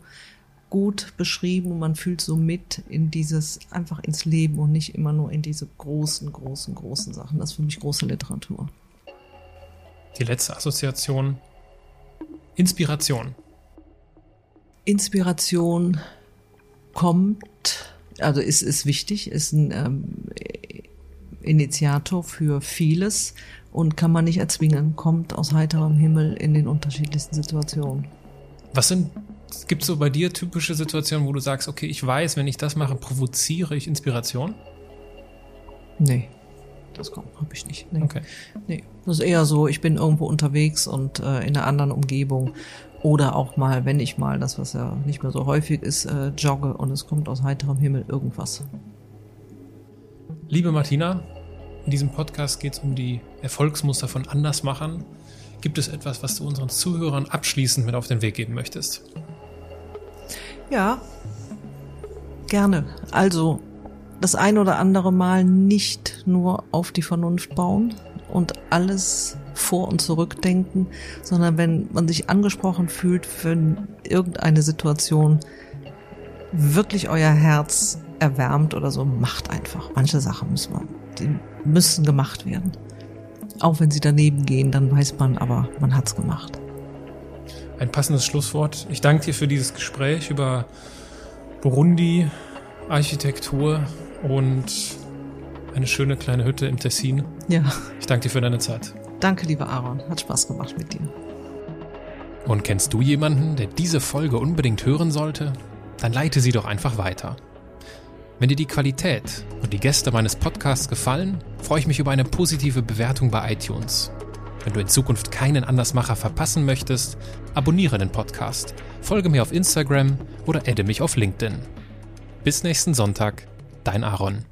[0.70, 5.12] gut beschrieben und man fühlt so mit in dieses, einfach ins Leben und nicht immer
[5.12, 7.40] nur in diese großen, großen, großen Sachen.
[7.40, 8.70] Das ist für mich große Literatur.
[10.18, 11.38] die letzte Assoziation.
[12.56, 13.36] Inspiration,
[14.86, 16.00] Inspiration
[16.94, 20.04] kommt, also ist, ist wichtig, ist ein ähm,
[21.42, 23.34] Initiator für vieles
[23.72, 28.08] und kann man nicht erzwingen, kommt aus heiterem Himmel in den unterschiedlichsten Situationen.
[28.74, 29.12] Was sind,
[29.68, 32.58] gibt es so bei dir typische Situationen, wo du sagst, okay, ich weiß, wenn ich
[32.58, 34.56] das mache, provoziere ich Inspiration?
[36.00, 36.30] Nee.
[36.94, 37.92] das habe ich nicht.
[37.94, 38.02] Nee.
[38.02, 38.22] Okay.
[38.68, 42.54] Nee, das ist eher so, ich bin irgendwo unterwegs und äh, in einer anderen Umgebung
[43.04, 46.30] oder auch mal, wenn ich mal, das was ja nicht mehr so häufig ist, äh,
[46.38, 48.64] jogge und es kommt aus heiterem Himmel irgendwas.
[50.48, 51.24] Liebe Martina,
[51.86, 55.04] in diesem Podcast geht es um die Erfolgsmuster von Andersmachern.
[55.62, 59.04] Gibt es etwas, was du unseren Zuhörern abschließend mit auf den Weg geben möchtest?
[60.70, 61.02] Ja,
[62.48, 62.86] gerne.
[63.12, 63.60] Also
[64.22, 67.94] das ein oder andere Mal nicht nur auf die Vernunft bauen
[68.32, 70.88] und alles vor und zurückdenken,
[71.24, 73.58] sondern wenn man sich angesprochen fühlt für
[74.04, 75.40] irgendeine Situation,
[76.52, 79.90] wirklich euer Herz erwärmt oder so, macht einfach.
[79.96, 80.88] Manche Sachen müssen, man,
[81.20, 82.72] die müssen gemacht werden.
[83.60, 86.60] Auch wenn sie daneben gehen, dann weiß man, aber man hat's gemacht.
[87.80, 88.88] Ein passendes Schlusswort.
[88.90, 90.66] Ich danke dir für dieses Gespräch über
[91.62, 92.30] Burundi,
[92.90, 93.82] Architektur
[94.24, 94.66] und
[95.76, 97.24] eine schöne kleine Hütte im Tessin.
[97.48, 97.64] Ja.
[98.00, 98.94] Ich danke dir für deine Zeit.
[99.20, 100.02] Danke, lieber Aaron.
[100.10, 101.02] Hat Spaß gemacht mit dir.
[102.46, 105.54] Und kennst du jemanden, der diese Folge unbedingt hören sollte?
[106.00, 107.36] Dann leite sie doch einfach weiter.
[108.42, 112.24] Wenn dir die Qualität und die Gäste meines Podcasts gefallen, freue ich mich über eine
[112.24, 114.10] positive Bewertung bei iTunes.
[114.64, 117.20] Wenn du in Zukunft keinen Andersmacher verpassen möchtest,
[117.54, 120.18] abonniere den Podcast, folge mir auf Instagram
[120.48, 121.54] oder adde mich auf LinkedIn.
[122.44, 123.46] Bis nächsten Sonntag,
[123.84, 124.44] dein Aaron.